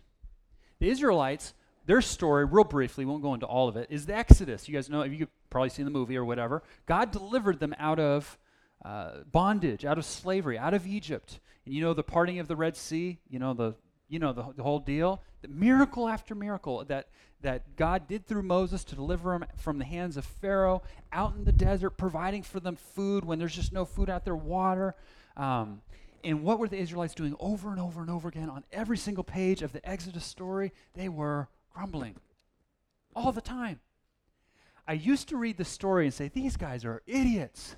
The 0.79 0.91
Israelites 0.91 1.55
their 1.87 2.03
story, 2.03 2.45
real 2.45 2.65
briefly, 2.65 3.05
won't 3.05 3.23
go 3.23 3.33
into 3.33 3.47
all 3.47 3.69
of 3.69 3.77
it, 3.77 3.87
is 3.91 4.07
the 4.07 4.15
Exodus. 4.15 4.69
You 4.69 4.75
guys 4.75 4.91
know, 4.91 5.05
you've 5.05 5.29
probably 5.51 5.71
seen 5.71 5.85
the 5.85 5.91
movie 5.91 6.17
or 6.17 6.25
whatever. 6.25 6.65
God 6.85 7.13
delivered 7.13 7.61
them 7.61 7.75
out 7.79 8.01
of 8.01 8.37
uh, 8.85 9.21
bondage, 9.31 9.85
out 9.85 9.97
of 9.97 10.05
slavery, 10.05 10.59
out 10.59 10.75
of 10.75 10.87
Egypt. 10.87 11.39
And 11.65 11.73
you 11.73 11.81
know 11.81 11.95
the 11.95 12.03
parting 12.03 12.41
of 12.41 12.49
the 12.49 12.57
Red 12.57 12.77
Sea, 12.77 13.19
you 13.29 13.39
know 13.39 13.55
the 13.55 13.75
you 14.09 14.19
know 14.19 14.33
the, 14.33 14.45
the 14.57 14.63
whole 14.63 14.81
deal. 14.81 15.23
The 15.43 15.49
miracle 15.49 16.09
after 16.09 16.35
miracle 16.35 16.85
that 16.85 17.09
that 17.43 17.77
God 17.77 18.09
did 18.09 18.27
through 18.27 18.43
Moses 18.43 18.83
to 18.85 18.97
deliver 18.97 19.31
them 19.31 19.45
from 19.57 19.79
the 19.79 19.85
hands 19.85 20.17
of 20.17 20.25
Pharaoh 20.25 20.83
out 21.13 21.35
in 21.37 21.45
the 21.45 21.53
desert, 21.53 21.91
providing 21.91 22.43
for 22.43 22.59
them 22.59 22.75
food 22.75 23.25
when 23.25 23.39
there's 23.39 23.55
just 23.55 23.73
no 23.73 23.85
food 23.85 24.11
out 24.11 24.25
there, 24.25 24.37
water. 24.37 24.97
Um, 25.37 25.83
and 26.27 26.43
what 26.43 26.59
were 26.59 26.67
the 26.67 26.77
Israelites 26.77 27.15
doing 27.15 27.37
over 27.39 27.71
and 27.71 27.79
over 27.79 28.01
and 28.01 28.11
over 28.11 28.29
again 28.29 28.51
on 28.51 28.65
every 28.73 28.99
single 28.99 29.23
page 29.23 29.63
of 29.63 29.73
the 29.73 29.89
Exodus 29.89 30.25
story? 30.25 30.73
They 30.95 31.09
were 31.09 31.49
grumbling 31.73 32.17
all 33.15 33.31
the 33.31 33.41
time. 33.41 33.79
I 34.89 34.95
used 34.95 35.29
to 35.29 35.37
read 35.37 35.57
the 35.57 35.65
story 35.65 36.05
and 36.05 36.13
say, 36.13 36.27
These 36.29 36.57
guys 36.57 36.85
are 36.85 37.01
idiots. 37.07 37.77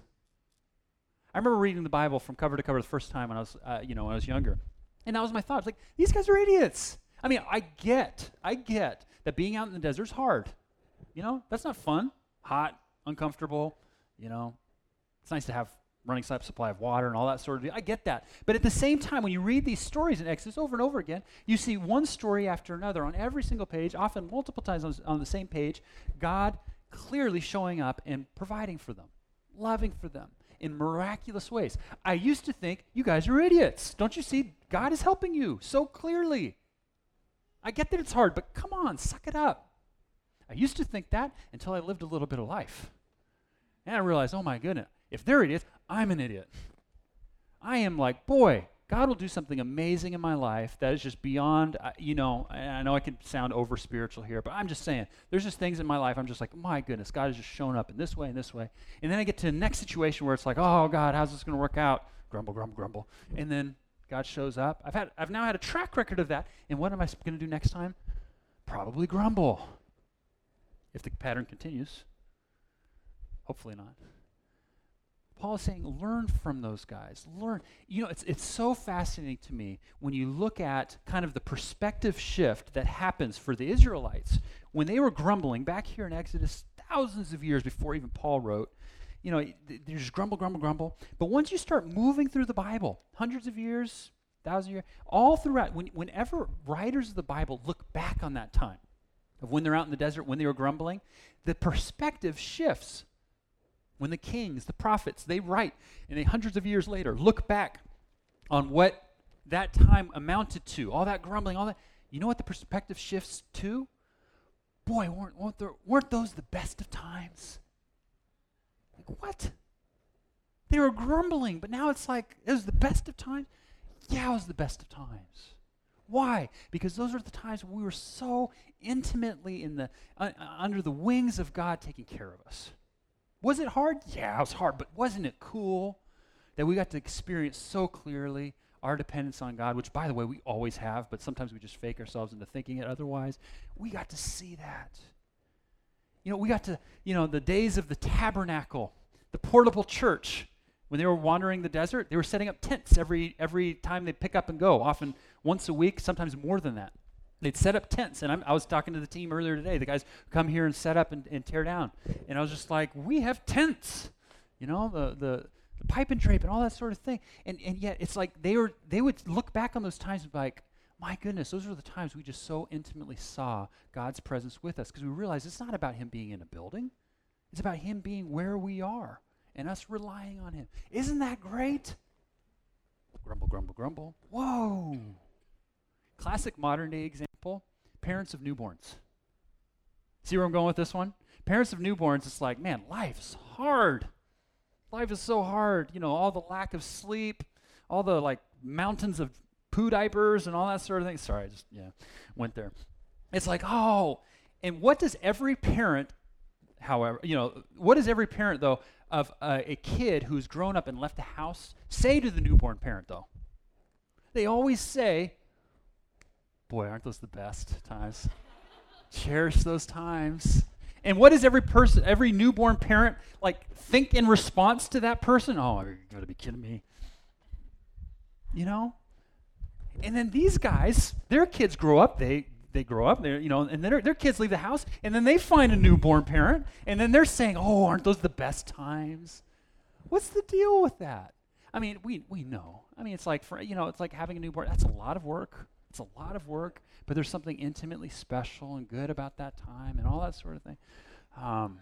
I 1.34 1.38
remember 1.38 1.58
reading 1.58 1.82
the 1.82 1.90
Bible 1.90 2.18
from 2.18 2.36
cover 2.36 2.56
to 2.56 2.62
cover 2.62 2.80
the 2.80 2.88
first 2.88 3.10
time 3.10 3.28
when 3.28 3.36
I 3.36 3.40
was, 3.40 3.56
uh, 3.64 3.80
you 3.86 3.94
know, 3.94 4.04
when 4.04 4.12
I 4.12 4.16
was 4.16 4.26
younger, 4.26 4.58
and 5.04 5.14
that 5.14 5.20
was 5.20 5.32
my 5.32 5.42
thought. 5.42 5.56
Was 5.56 5.66
like, 5.66 5.78
these 5.98 6.10
guys 6.10 6.26
are 6.26 6.36
idiots. 6.38 6.96
I 7.22 7.28
mean, 7.28 7.40
I 7.50 7.60
get, 7.60 8.30
I 8.42 8.54
get 8.54 9.04
that 9.24 9.36
being 9.36 9.56
out 9.56 9.68
in 9.68 9.74
the 9.74 9.78
desert 9.78 10.04
is 10.04 10.10
hard. 10.10 10.48
You 11.12 11.22
know, 11.22 11.42
that's 11.50 11.64
not 11.64 11.76
fun. 11.76 12.12
Hot, 12.40 12.80
uncomfortable. 13.04 13.76
You 14.18 14.30
know, 14.30 14.56
it's 15.20 15.30
nice 15.30 15.44
to 15.46 15.52
have 15.52 15.68
running 16.08 16.24
supply 16.24 16.70
of 16.70 16.80
water 16.80 17.06
and 17.06 17.14
all 17.14 17.26
that 17.26 17.40
sort 17.40 17.58
of 17.58 17.62
thing. 17.62 17.70
I 17.72 17.80
get 17.80 18.04
that. 18.06 18.26
But 18.46 18.56
at 18.56 18.62
the 18.62 18.70
same 18.70 18.98
time, 18.98 19.22
when 19.22 19.32
you 19.32 19.40
read 19.40 19.64
these 19.64 19.78
stories 19.78 20.20
in 20.20 20.26
Exodus 20.26 20.56
over 20.56 20.74
and 20.74 20.82
over 20.82 20.98
again, 20.98 21.22
you 21.46 21.56
see 21.56 21.76
one 21.76 22.06
story 22.06 22.48
after 22.48 22.74
another 22.74 23.04
on 23.04 23.14
every 23.14 23.42
single 23.42 23.66
page, 23.66 23.94
often 23.94 24.28
multiple 24.30 24.62
times 24.62 24.84
on, 24.84 24.94
on 25.06 25.20
the 25.20 25.26
same 25.26 25.46
page, 25.46 25.82
God 26.18 26.58
clearly 26.90 27.40
showing 27.40 27.80
up 27.80 28.00
and 28.06 28.26
providing 28.34 28.78
for 28.78 28.94
them, 28.94 29.04
loving 29.56 29.92
for 29.92 30.08
them, 30.08 30.28
in 30.60 30.76
miraculous 30.76 31.52
ways. 31.52 31.76
I 32.04 32.14
used 32.14 32.46
to 32.46 32.52
think, 32.52 32.84
you 32.94 33.04
guys 33.04 33.28
are 33.28 33.38
idiots. 33.38 33.94
Don't 33.94 34.16
you 34.16 34.22
see? 34.22 34.54
God 34.70 34.92
is 34.92 35.02
helping 35.02 35.34
you 35.34 35.58
so 35.60 35.84
clearly. 35.84 36.56
I 37.62 37.70
get 37.70 37.90
that 37.90 38.00
it's 38.00 38.12
hard, 38.12 38.34
but 38.34 38.54
come 38.54 38.72
on, 38.72 38.96
suck 38.96 39.26
it 39.26 39.34
up. 39.34 39.70
I 40.50 40.54
used 40.54 40.78
to 40.78 40.84
think 40.84 41.10
that 41.10 41.32
until 41.52 41.74
I 41.74 41.80
lived 41.80 42.00
a 42.00 42.06
little 42.06 42.26
bit 42.26 42.38
of 42.38 42.48
life. 42.48 42.90
And 43.84 43.94
I 43.94 43.98
realized, 43.98 44.34
oh 44.34 44.42
my 44.42 44.58
goodness, 44.58 44.88
if 45.10 45.24
they're 45.24 45.42
idiots, 45.42 45.64
I'm 45.88 46.10
an 46.10 46.20
idiot. 46.20 46.48
I 47.60 47.78
am 47.78 47.98
like, 47.98 48.26
boy, 48.26 48.68
God 48.88 49.08
will 49.08 49.16
do 49.16 49.28
something 49.28 49.60
amazing 49.60 50.14
in 50.14 50.20
my 50.20 50.34
life 50.34 50.76
that 50.80 50.94
is 50.94 51.02
just 51.02 51.20
beyond, 51.20 51.76
uh, 51.78 51.90
you 51.98 52.14
know, 52.14 52.46
I 52.50 52.82
know 52.82 52.94
I 52.94 53.00
can 53.00 53.18
sound 53.22 53.52
over 53.52 53.76
spiritual 53.76 54.24
here, 54.24 54.40
but 54.40 54.54
I'm 54.54 54.66
just 54.66 54.82
saying, 54.82 55.06
there's 55.30 55.44
just 55.44 55.58
things 55.58 55.78
in 55.78 55.86
my 55.86 55.98
life 55.98 56.16
I'm 56.16 56.26
just 56.26 56.40
like, 56.40 56.56
my 56.56 56.80
goodness, 56.80 57.10
God 57.10 57.26
has 57.26 57.36
just 57.36 57.48
shown 57.48 57.76
up 57.76 57.90
in 57.90 57.98
this 57.98 58.16
way 58.16 58.28
and 58.28 58.36
this 58.36 58.54
way. 58.54 58.70
And 59.02 59.12
then 59.12 59.18
I 59.18 59.24
get 59.24 59.36
to 59.38 59.46
the 59.46 59.52
next 59.52 59.78
situation 59.78 60.24
where 60.24 60.34
it's 60.34 60.46
like, 60.46 60.56
oh, 60.58 60.88
God, 60.88 61.14
how's 61.14 61.32
this 61.32 61.44
going 61.44 61.52
to 61.52 61.60
work 61.60 61.76
out? 61.76 62.04
Grumble, 62.30 62.54
grumble, 62.54 62.76
grumble. 62.76 63.08
And 63.36 63.52
then 63.52 63.74
God 64.08 64.24
shows 64.24 64.56
up. 64.56 64.80
I've, 64.84 64.94
had, 64.94 65.10
I've 65.18 65.30
now 65.30 65.44
had 65.44 65.54
a 65.54 65.58
track 65.58 65.96
record 65.96 66.18
of 66.18 66.28
that. 66.28 66.46
And 66.70 66.78
what 66.78 66.92
am 66.92 67.00
I 67.02 67.08
going 67.24 67.38
to 67.38 67.44
do 67.44 67.46
next 67.46 67.70
time? 67.70 67.94
Probably 68.64 69.06
grumble. 69.06 69.68
If 70.94 71.02
the 71.02 71.10
pattern 71.10 71.44
continues. 71.44 72.04
Hopefully 73.44 73.74
not. 73.74 73.94
Paul 75.38 75.54
is 75.54 75.62
saying, 75.62 75.86
learn 76.00 76.26
from 76.26 76.60
those 76.60 76.84
guys. 76.84 77.26
Learn. 77.38 77.62
You 77.86 78.02
know, 78.02 78.08
it's, 78.08 78.22
it's 78.24 78.44
so 78.44 78.74
fascinating 78.74 79.38
to 79.46 79.54
me 79.54 79.78
when 80.00 80.14
you 80.14 80.28
look 80.28 80.60
at 80.60 80.96
kind 81.06 81.24
of 81.24 81.34
the 81.34 81.40
perspective 81.40 82.18
shift 82.18 82.74
that 82.74 82.86
happens 82.86 83.38
for 83.38 83.54
the 83.54 83.70
Israelites 83.70 84.38
when 84.72 84.86
they 84.86 85.00
were 85.00 85.10
grumbling 85.10 85.64
back 85.64 85.86
here 85.86 86.06
in 86.06 86.12
Exodus 86.12 86.64
thousands 86.88 87.32
of 87.32 87.44
years 87.44 87.62
before 87.62 87.94
even 87.94 88.08
Paul 88.10 88.40
wrote. 88.40 88.72
You 89.22 89.32
know, 89.32 89.44
they 89.66 89.94
just 89.94 90.12
grumble, 90.12 90.36
grumble, 90.36 90.60
grumble. 90.60 90.96
But 91.18 91.26
once 91.26 91.50
you 91.50 91.58
start 91.58 91.92
moving 91.92 92.28
through 92.28 92.46
the 92.46 92.54
Bible, 92.54 93.00
hundreds 93.14 93.46
of 93.46 93.58
years, 93.58 94.12
thousands 94.44 94.66
of 94.66 94.72
years, 94.74 94.84
all 95.06 95.36
throughout, 95.36 95.74
when, 95.74 95.88
whenever 95.88 96.48
writers 96.66 97.10
of 97.10 97.14
the 97.14 97.22
Bible 97.22 97.60
look 97.64 97.92
back 97.92 98.18
on 98.22 98.34
that 98.34 98.52
time 98.52 98.78
of 99.42 99.50
when 99.50 99.64
they're 99.64 99.74
out 99.74 99.86
in 99.86 99.90
the 99.90 99.96
desert, 99.96 100.24
when 100.24 100.38
they 100.38 100.46
were 100.46 100.54
grumbling, 100.54 101.00
the 101.44 101.54
perspective 101.54 102.38
shifts 102.38 103.04
when 103.98 104.10
the 104.10 104.16
kings, 104.16 104.64
the 104.64 104.72
prophets, 104.72 105.24
they 105.24 105.40
write, 105.40 105.74
and 106.08 106.24
hundreds 106.26 106.56
of 106.56 106.64
years 106.64 106.88
later 106.88 107.16
look 107.16 107.46
back 107.46 107.80
on 108.50 108.70
what 108.70 109.02
that 109.46 109.72
time 109.72 110.10
amounted 110.14 110.64
to, 110.66 110.92
all 110.92 111.04
that 111.04 111.22
grumbling, 111.22 111.56
all 111.56 111.66
that, 111.66 111.76
you 112.10 112.20
know 112.20 112.26
what 112.26 112.38
the 112.38 112.44
perspective 112.44 112.98
shifts 112.98 113.42
to? 113.54 113.86
Boy, 114.84 115.10
weren't, 115.10 115.36
weren't, 115.36 115.58
there, 115.58 115.72
weren't 115.84 116.10
those 116.10 116.32
the 116.32 116.42
best 116.42 116.80
of 116.80 116.90
times? 116.90 117.58
Like, 118.96 119.20
what? 119.20 119.50
They 120.70 120.78
were 120.78 120.90
grumbling, 120.90 121.58
but 121.58 121.70
now 121.70 121.90
it's 121.90 122.08
like, 122.08 122.36
it 122.46 122.52
was 122.52 122.64
the 122.64 122.72
best 122.72 123.08
of 123.08 123.16
times? 123.16 123.46
Yeah, 124.08 124.30
it 124.30 124.32
was 124.32 124.46
the 124.46 124.54
best 124.54 124.82
of 124.82 124.88
times. 124.88 125.54
Why? 126.06 126.48
Because 126.70 126.96
those 126.96 127.14
are 127.14 127.20
the 127.20 127.30
times 127.30 127.64
when 127.64 127.76
we 127.76 127.82
were 127.82 127.90
so 127.90 128.50
intimately 128.80 129.62
in 129.62 129.76
the, 129.76 129.90
uh, 130.16 130.30
under 130.58 130.80
the 130.80 130.90
wings 130.90 131.38
of 131.38 131.52
God 131.52 131.80
taking 131.80 132.04
care 132.04 132.32
of 132.32 132.46
us. 132.46 132.70
Was 133.40 133.58
it 133.60 133.68
hard? 133.68 133.98
Yeah, 134.14 134.36
it 134.36 134.40
was 134.40 134.52
hard, 134.52 134.78
but 134.78 134.88
wasn't 134.96 135.26
it 135.26 135.36
cool 135.38 135.98
that 136.56 136.66
we 136.66 136.74
got 136.74 136.90
to 136.90 136.96
experience 136.96 137.56
so 137.56 137.86
clearly 137.86 138.54
our 138.82 138.96
dependence 138.96 139.42
on 139.42 139.56
God, 139.56 139.76
which, 139.76 139.92
by 139.92 140.08
the 140.08 140.14
way, 140.14 140.24
we 140.24 140.40
always 140.44 140.76
have, 140.76 141.10
but 141.10 141.20
sometimes 141.20 141.52
we 141.52 141.58
just 141.58 141.76
fake 141.76 142.00
ourselves 142.00 142.32
into 142.32 142.46
thinking 142.46 142.78
it 142.78 142.86
otherwise? 142.86 143.38
We 143.76 143.90
got 143.90 144.08
to 144.10 144.16
see 144.16 144.56
that. 144.56 144.98
You 146.24 146.32
know, 146.32 146.36
we 146.38 146.48
got 146.48 146.64
to, 146.64 146.78
you 147.04 147.14
know, 147.14 147.26
the 147.26 147.40
days 147.40 147.78
of 147.78 147.88
the 147.88 147.96
tabernacle, 147.96 148.92
the 149.32 149.38
portable 149.38 149.84
church, 149.84 150.48
when 150.88 150.98
they 150.98 151.06
were 151.06 151.14
wandering 151.14 151.62
the 151.62 151.68
desert, 151.68 152.08
they 152.10 152.16
were 152.16 152.22
setting 152.22 152.48
up 152.48 152.60
tents 152.60 152.98
every 152.98 153.36
every 153.38 153.74
time 153.74 154.04
they 154.04 154.12
pick 154.12 154.34
up 154.34 154.48
and 154.48 154.58
go, 154.58 154.82
often 154.82 155.14
once 155.42 155.68
a 155.68 155.72
week, 155.72 156.00
sometimes 156.00 156.36
more 156.36 156.60
than 156.60 156.74
that. 156.76 156.92
They'd 157.40 157.56
set 157.56 157.76
up 157.76 157.88
tents, 157.88 158.22
and 158.22 158.32
I'm, 158.32 158.42
i 158.46 158.52
was 158.52 158.66
talking 158.66 158.94
to 158.94 159.00
the 159.00 159.06
team 159.06 159.32
earlier 159.32 159.56
today. 159.56 159.78
The 159.78 159.86
guys 159.86 160.04
come 160.30 160.48
here 160.48 160.66
and 160.66 160.74
set 160.74 160.96
up 160.96 161.12
and, 161.12 161.26
and, 161.30 161.46
tear 161.46 161.62
down, 161.62 161.92
and 162.28 162.36
I 162.36 162.40
was 162.40 162.50
just 162.50 162.70
like, 162.70 162.90
"We 162.94 163.20
have 163.20 163.46
tents, 163.46 164.10
you 164.58 164.66
know, 164.66 164.90
the, 164.92 165.14
the 165.14 165.46
the 165.78 165.86
pipe 165.86 166.10
and 166.10 166.20
drape 166.20 166.42
and 166.42 166.50
all 166.50 166.60
that 166.62 166.72
sort 166.72 166.90
of 166.90 166.98
thing." 166.98 167.20
And 167.46 167.58
and 167.64 167.78
yet 167.78 167.98
it's 168.00 168.16
like 168.16 168.42
they 168.42 168.56
were 168.56 168.72
they 168.88 169.00
would 169.00 169.26
look 169.28 169.52
back 169.52 169.76
on 169.76 169.84
those 169.84 169.98
times 169.98 170.24
and 170.24 170.32
be 170.32 170.38
like, 170.38 170.64
my 171.00 171.16
goodness, 171.20 171.50
those 171.50 171.66
were 171.66 171.74
the 171.74 171.82
times 171.82 172.16
we 172.16 172.22
just 172.22 172.44
so 172.44 172.66
intimately 172.70 173.16
saw 173.16 173.68
God's 173.92 174.20
presence 174.20 174.62
with 174.62 174.78
us 174.78 174.90
because 174.90 175.04
we 175.04 175.10
realized 175.10 175.46
it's 175.46 175.60
not 175.60 175.74
about 175.74 175.94
Him 175.94 176.08
being 176.08 176.30
in 176.30 176.42
a 176.42 176.46
building, 176.46 176.90
it's 177.52 177.60
about 177.60 177.76
Him 177.76 178.00
being 178.00 178.30
where 178.30 178.58
we 178.58 178.80
are 178.80 179.20
and 179.54 179.68
us 179.68 179.86
relying 179.88 180.40
on 180.40 180.52
Him. 180.54 180.66
Isn't 180.90 181.20
that 181.20 181.40
great? 181.40 181.94
Grumble, 183.24 183.46
grumble, 183.46 183.74
grumble. 183.74 184.14
Whoa! 184.30 184.96
Classic 186.16 186.56
modern 186.58 186.90
day 186.90 187.04
example 187.04 187.27
parents 188.08 188.32
of 188.32 188.40
newborns. 188.40 188.94
See 190.22 190.38
where 190.38 190.46
I'm 190.46 190.52
going 190.52 190.64
with 190.64 190.76
this 190.76 190.94
one? 190.94 191.12
Parents 191.44 191.74
of 191.74 191.78
newborns, 191.78 192.24
it's 192.24 192.40
like, 192.40 192.58
man, 192.58 192.80
life's 192.88 193.36
hard. 193.56 194.08
Life 194.90 195.10
is 195.10 195.20
so 195.20 195.42
hard. 195.42 195.90
You 195.92 196.00
know, 196.00 196.16
all 196.16 196.30
the 196.30 196.40
lack 196.48 196.72
of 196.72 196.82
sleep, 196.82 197.44
all 197.90 198.02
the 198.02 198.18
like 198.18 198.38
mountains 198.62 199.20
of 199.20 199.38
poo 199.70 199.90
diapers 199.90 200.46
and 200.46 200.56
all 200.56 200.68
that 200.68 200.80
sort 200.80 201.02
of 201.02 201.06
thing. 201.06 201.18
Sorry, 201.18 201.44
I 201.44 201.48
just, 201.48 201.66
yeah, 201.70 201.90
went 202.34 202.54
there. 202.54 202.72
It's 203.30 203.46
like, 203.46 203.60
oh, 203.62 204.20
and 204.62 204.80
what 204.80 204.98
does 204.98 205.14
every 205.22 205.54
parent, 205.54 206.08
however, 206.80 207.20
you 207.22 207.36
know, 207.36 207.62
what 207.76 207.96
does 207.96 208.08
every 208.08 208.26
parent, 208.26 208.62
though, 208.62 208.80
of 209.10 209.30
uh, 209.42 209.60
a 209.66 209.76
kid 209.76 210.22
who's 210.22 210.46
grown 210.46 210.78
up 210.78 210.88
and 210.88 210.98
left 210.98 211.16
the 211.16 211.22
house 211.22 211.74
say 211.90 212.20
to 212.20 212.30
the 212.30 212.40
newborn 212.40 212.78
parent, 212.78 213.08
though? 213.08 213.26
They 214.32 214.46
always 214.46 214.80
say, 214.80 215.34
boy, 216.68 216.86
aren't 216.86 217.04
those 217.04 217.18
the 217.18 217.26
best 217.26 217.84
times? 217.84 218.28
Cherish 219.10 219.56
those 219.56 219.86
times. 219.86 220.64
And 221.04 221.16
what 221.16 221.30
does 221.30 221.44
every 221.44 221.62
person, 221.62 222.02
every 222.04 222.32
newborn 222.32 222.76
parent, 222.76 223.16
like 223.40 223.68
think 223.74 224.14
in 224.14 224.26
response 224.26 224.88
to 224.88 225.00
that 225.00 225.22
person? 225.22 225.58
Oh, 225.58 225.80
you 225.80 225.96
gotta 226.12 226.26
be 226.26 226.34
kidding 226.34 226.60
me. 226.60 226.82
You 228.52 228.66
know? 228.66 228.94
And 230.02 230.16
then 230.16 230.30
these 230.30 230.58
guys, 230.58 231.14
their 231.28 231.46
kids 231.46 231.76
grow 231.76 231.98
up, 231.98 232.18
they 232.18 232.46
they 232.72 232.84
grow 232.84 233.06
up, 233.06 233.22
they 233.22 233.38
you 233.38 233.48
know, 233.48 233.62
and 233.62 233.82
their 233.82 234.00
their 234.00 234.14
kids 234.14 234.38
leave 234.38 234.50
the 234.50 234.58
house, 234.58 234.84
and 235.02 235.14
then 235.14 235.24
they 235.24 235.38
find 235.38 235.72
a 235.72 235.76
newborn 235.76 236.24
parent, 236.24 236.66
and 236.86 237.00
then 237.00 237.12
they're 237.12 237.24
saying, 237.24 237.56
"Oh, 237.56 237.86
aren't 237.86 238.04
those 238.04 238.18
the 238.18 238.28
best 238.28 238.66
times?" 238.66 239.42
What's 240.08 240.28
the 240.28 240.42
deal 240.42 240.82
with 240.82 240.98
that? 240.98 241.34
I 241.72 241.80
mean, 241.80 241.98
we 242.04 242.22
we 242.28 242.44
know. 242.44 242.82
I 242.96 243.02
mean, 243.02 243.14
it's 243.14 243.26
like 243.26 243.42
for 243.42 243.60
you 243.60 243.74
know, 243.74 243.88
it's 243.88 244.00
like 244.00 244.12
having 244.12 244.36
a 244.36 244.40
newborn. 244.40 244.68
That's 244.68 244.84
a 244.84 244.88
lot 244.88 245.16
of 245.16 245.24
work. 245.24 245.68
It's 245.90 245.98
a 245.98 246.06
lot 246.16 246.36
of 246.36 246.46
work, 246.46 246.82
but 247.06 247.14
there's 247.14 247.28
something 247.28 247.58
intimately 247.58 248.08
special 248.08 248.76
and 248.76 248.86
good 248.86 249.10
about 249.10 249.36
that 249.38 249.56
time 249.56 249.98
and 249.98 250.06
all 250.06 250.20
that 250.20 250.34
sort 250.34 250.56
of 250.56 250.62
thing. 250.62 250.76
Um, 251.36 251.80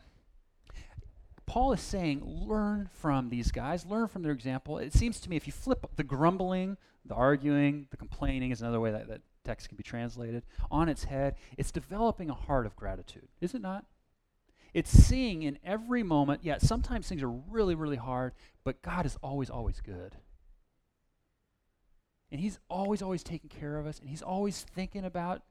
Paul 1.46 1.72
is 1.72 1.80
saying, 1.80 2.22
learn 2.24 2.90
from 2.92 3.30
these 3.30 3.52
guys, 3.52 3.86
learn 3.86 4.08
from 4.08 4.22
their 4.22 4.32
example. 4.32 4.78
It 4.78 4.92
seems 4.92 5.20
to 5.20 5.30
me 5.30 5.36
if 5.36 5.46
you 5.46 5.52
flip 5.52 5.86
the 5.96 6.04
grumbling, 6.04 6.76
the 7.04 7.14
arguing, 7.14 7.86
the 7.90 7.96
complaining 7.96 8.50
is 8.50 8.60
another 8.60 8.80
way 8.80 8.90
that, 8.90 9.08
that 9.08 9.20
text 9.44 9.68
can 9.68 9.76
be 9.76 9.84
translated, 9.84 10.42
on 10.70 10.88
its 10.88 11.04
head, 11.04 11.36
it's 11.56 11.70
developing 11.70 12.30
a 12.30 12.34
heart 12.34 12.66
of 12.66 12.74
gratitude, 12.74 13.28
is 13.40 13.54
it 13.54 13.62
not? 13.62 13.84
It's 14.74 14.90
seeing 14.90 15.42
in 15.42 15.58
every 15.64 16.02
moment, 16.02 16.40
yeah, 16.42 16.58
sometimes 16.58 17.08
things 17.08 17.22
are 17.22 17.30
really, 17.30 17.74
really 17.74 17.96
hard, 17.96 18.34
but 18.64 18.82
God 18.82 19.06
is 19.06 19.16
always, 19.22 19.48
always 19.48 19.80
good. 19.80 20.16
And 22.30 22.40
He's 22.40 22.58
always, 22.68 23.02
always 23.02 23.22
taking 23.22 23.50
care 23.50 23.78
of 23.78 23.86
us, 23.86 23.98
and 23.98 24.08
He's 24.08 24.22
always 24.22 24.62
thinking 24.62 25.04
about 25.04 25.42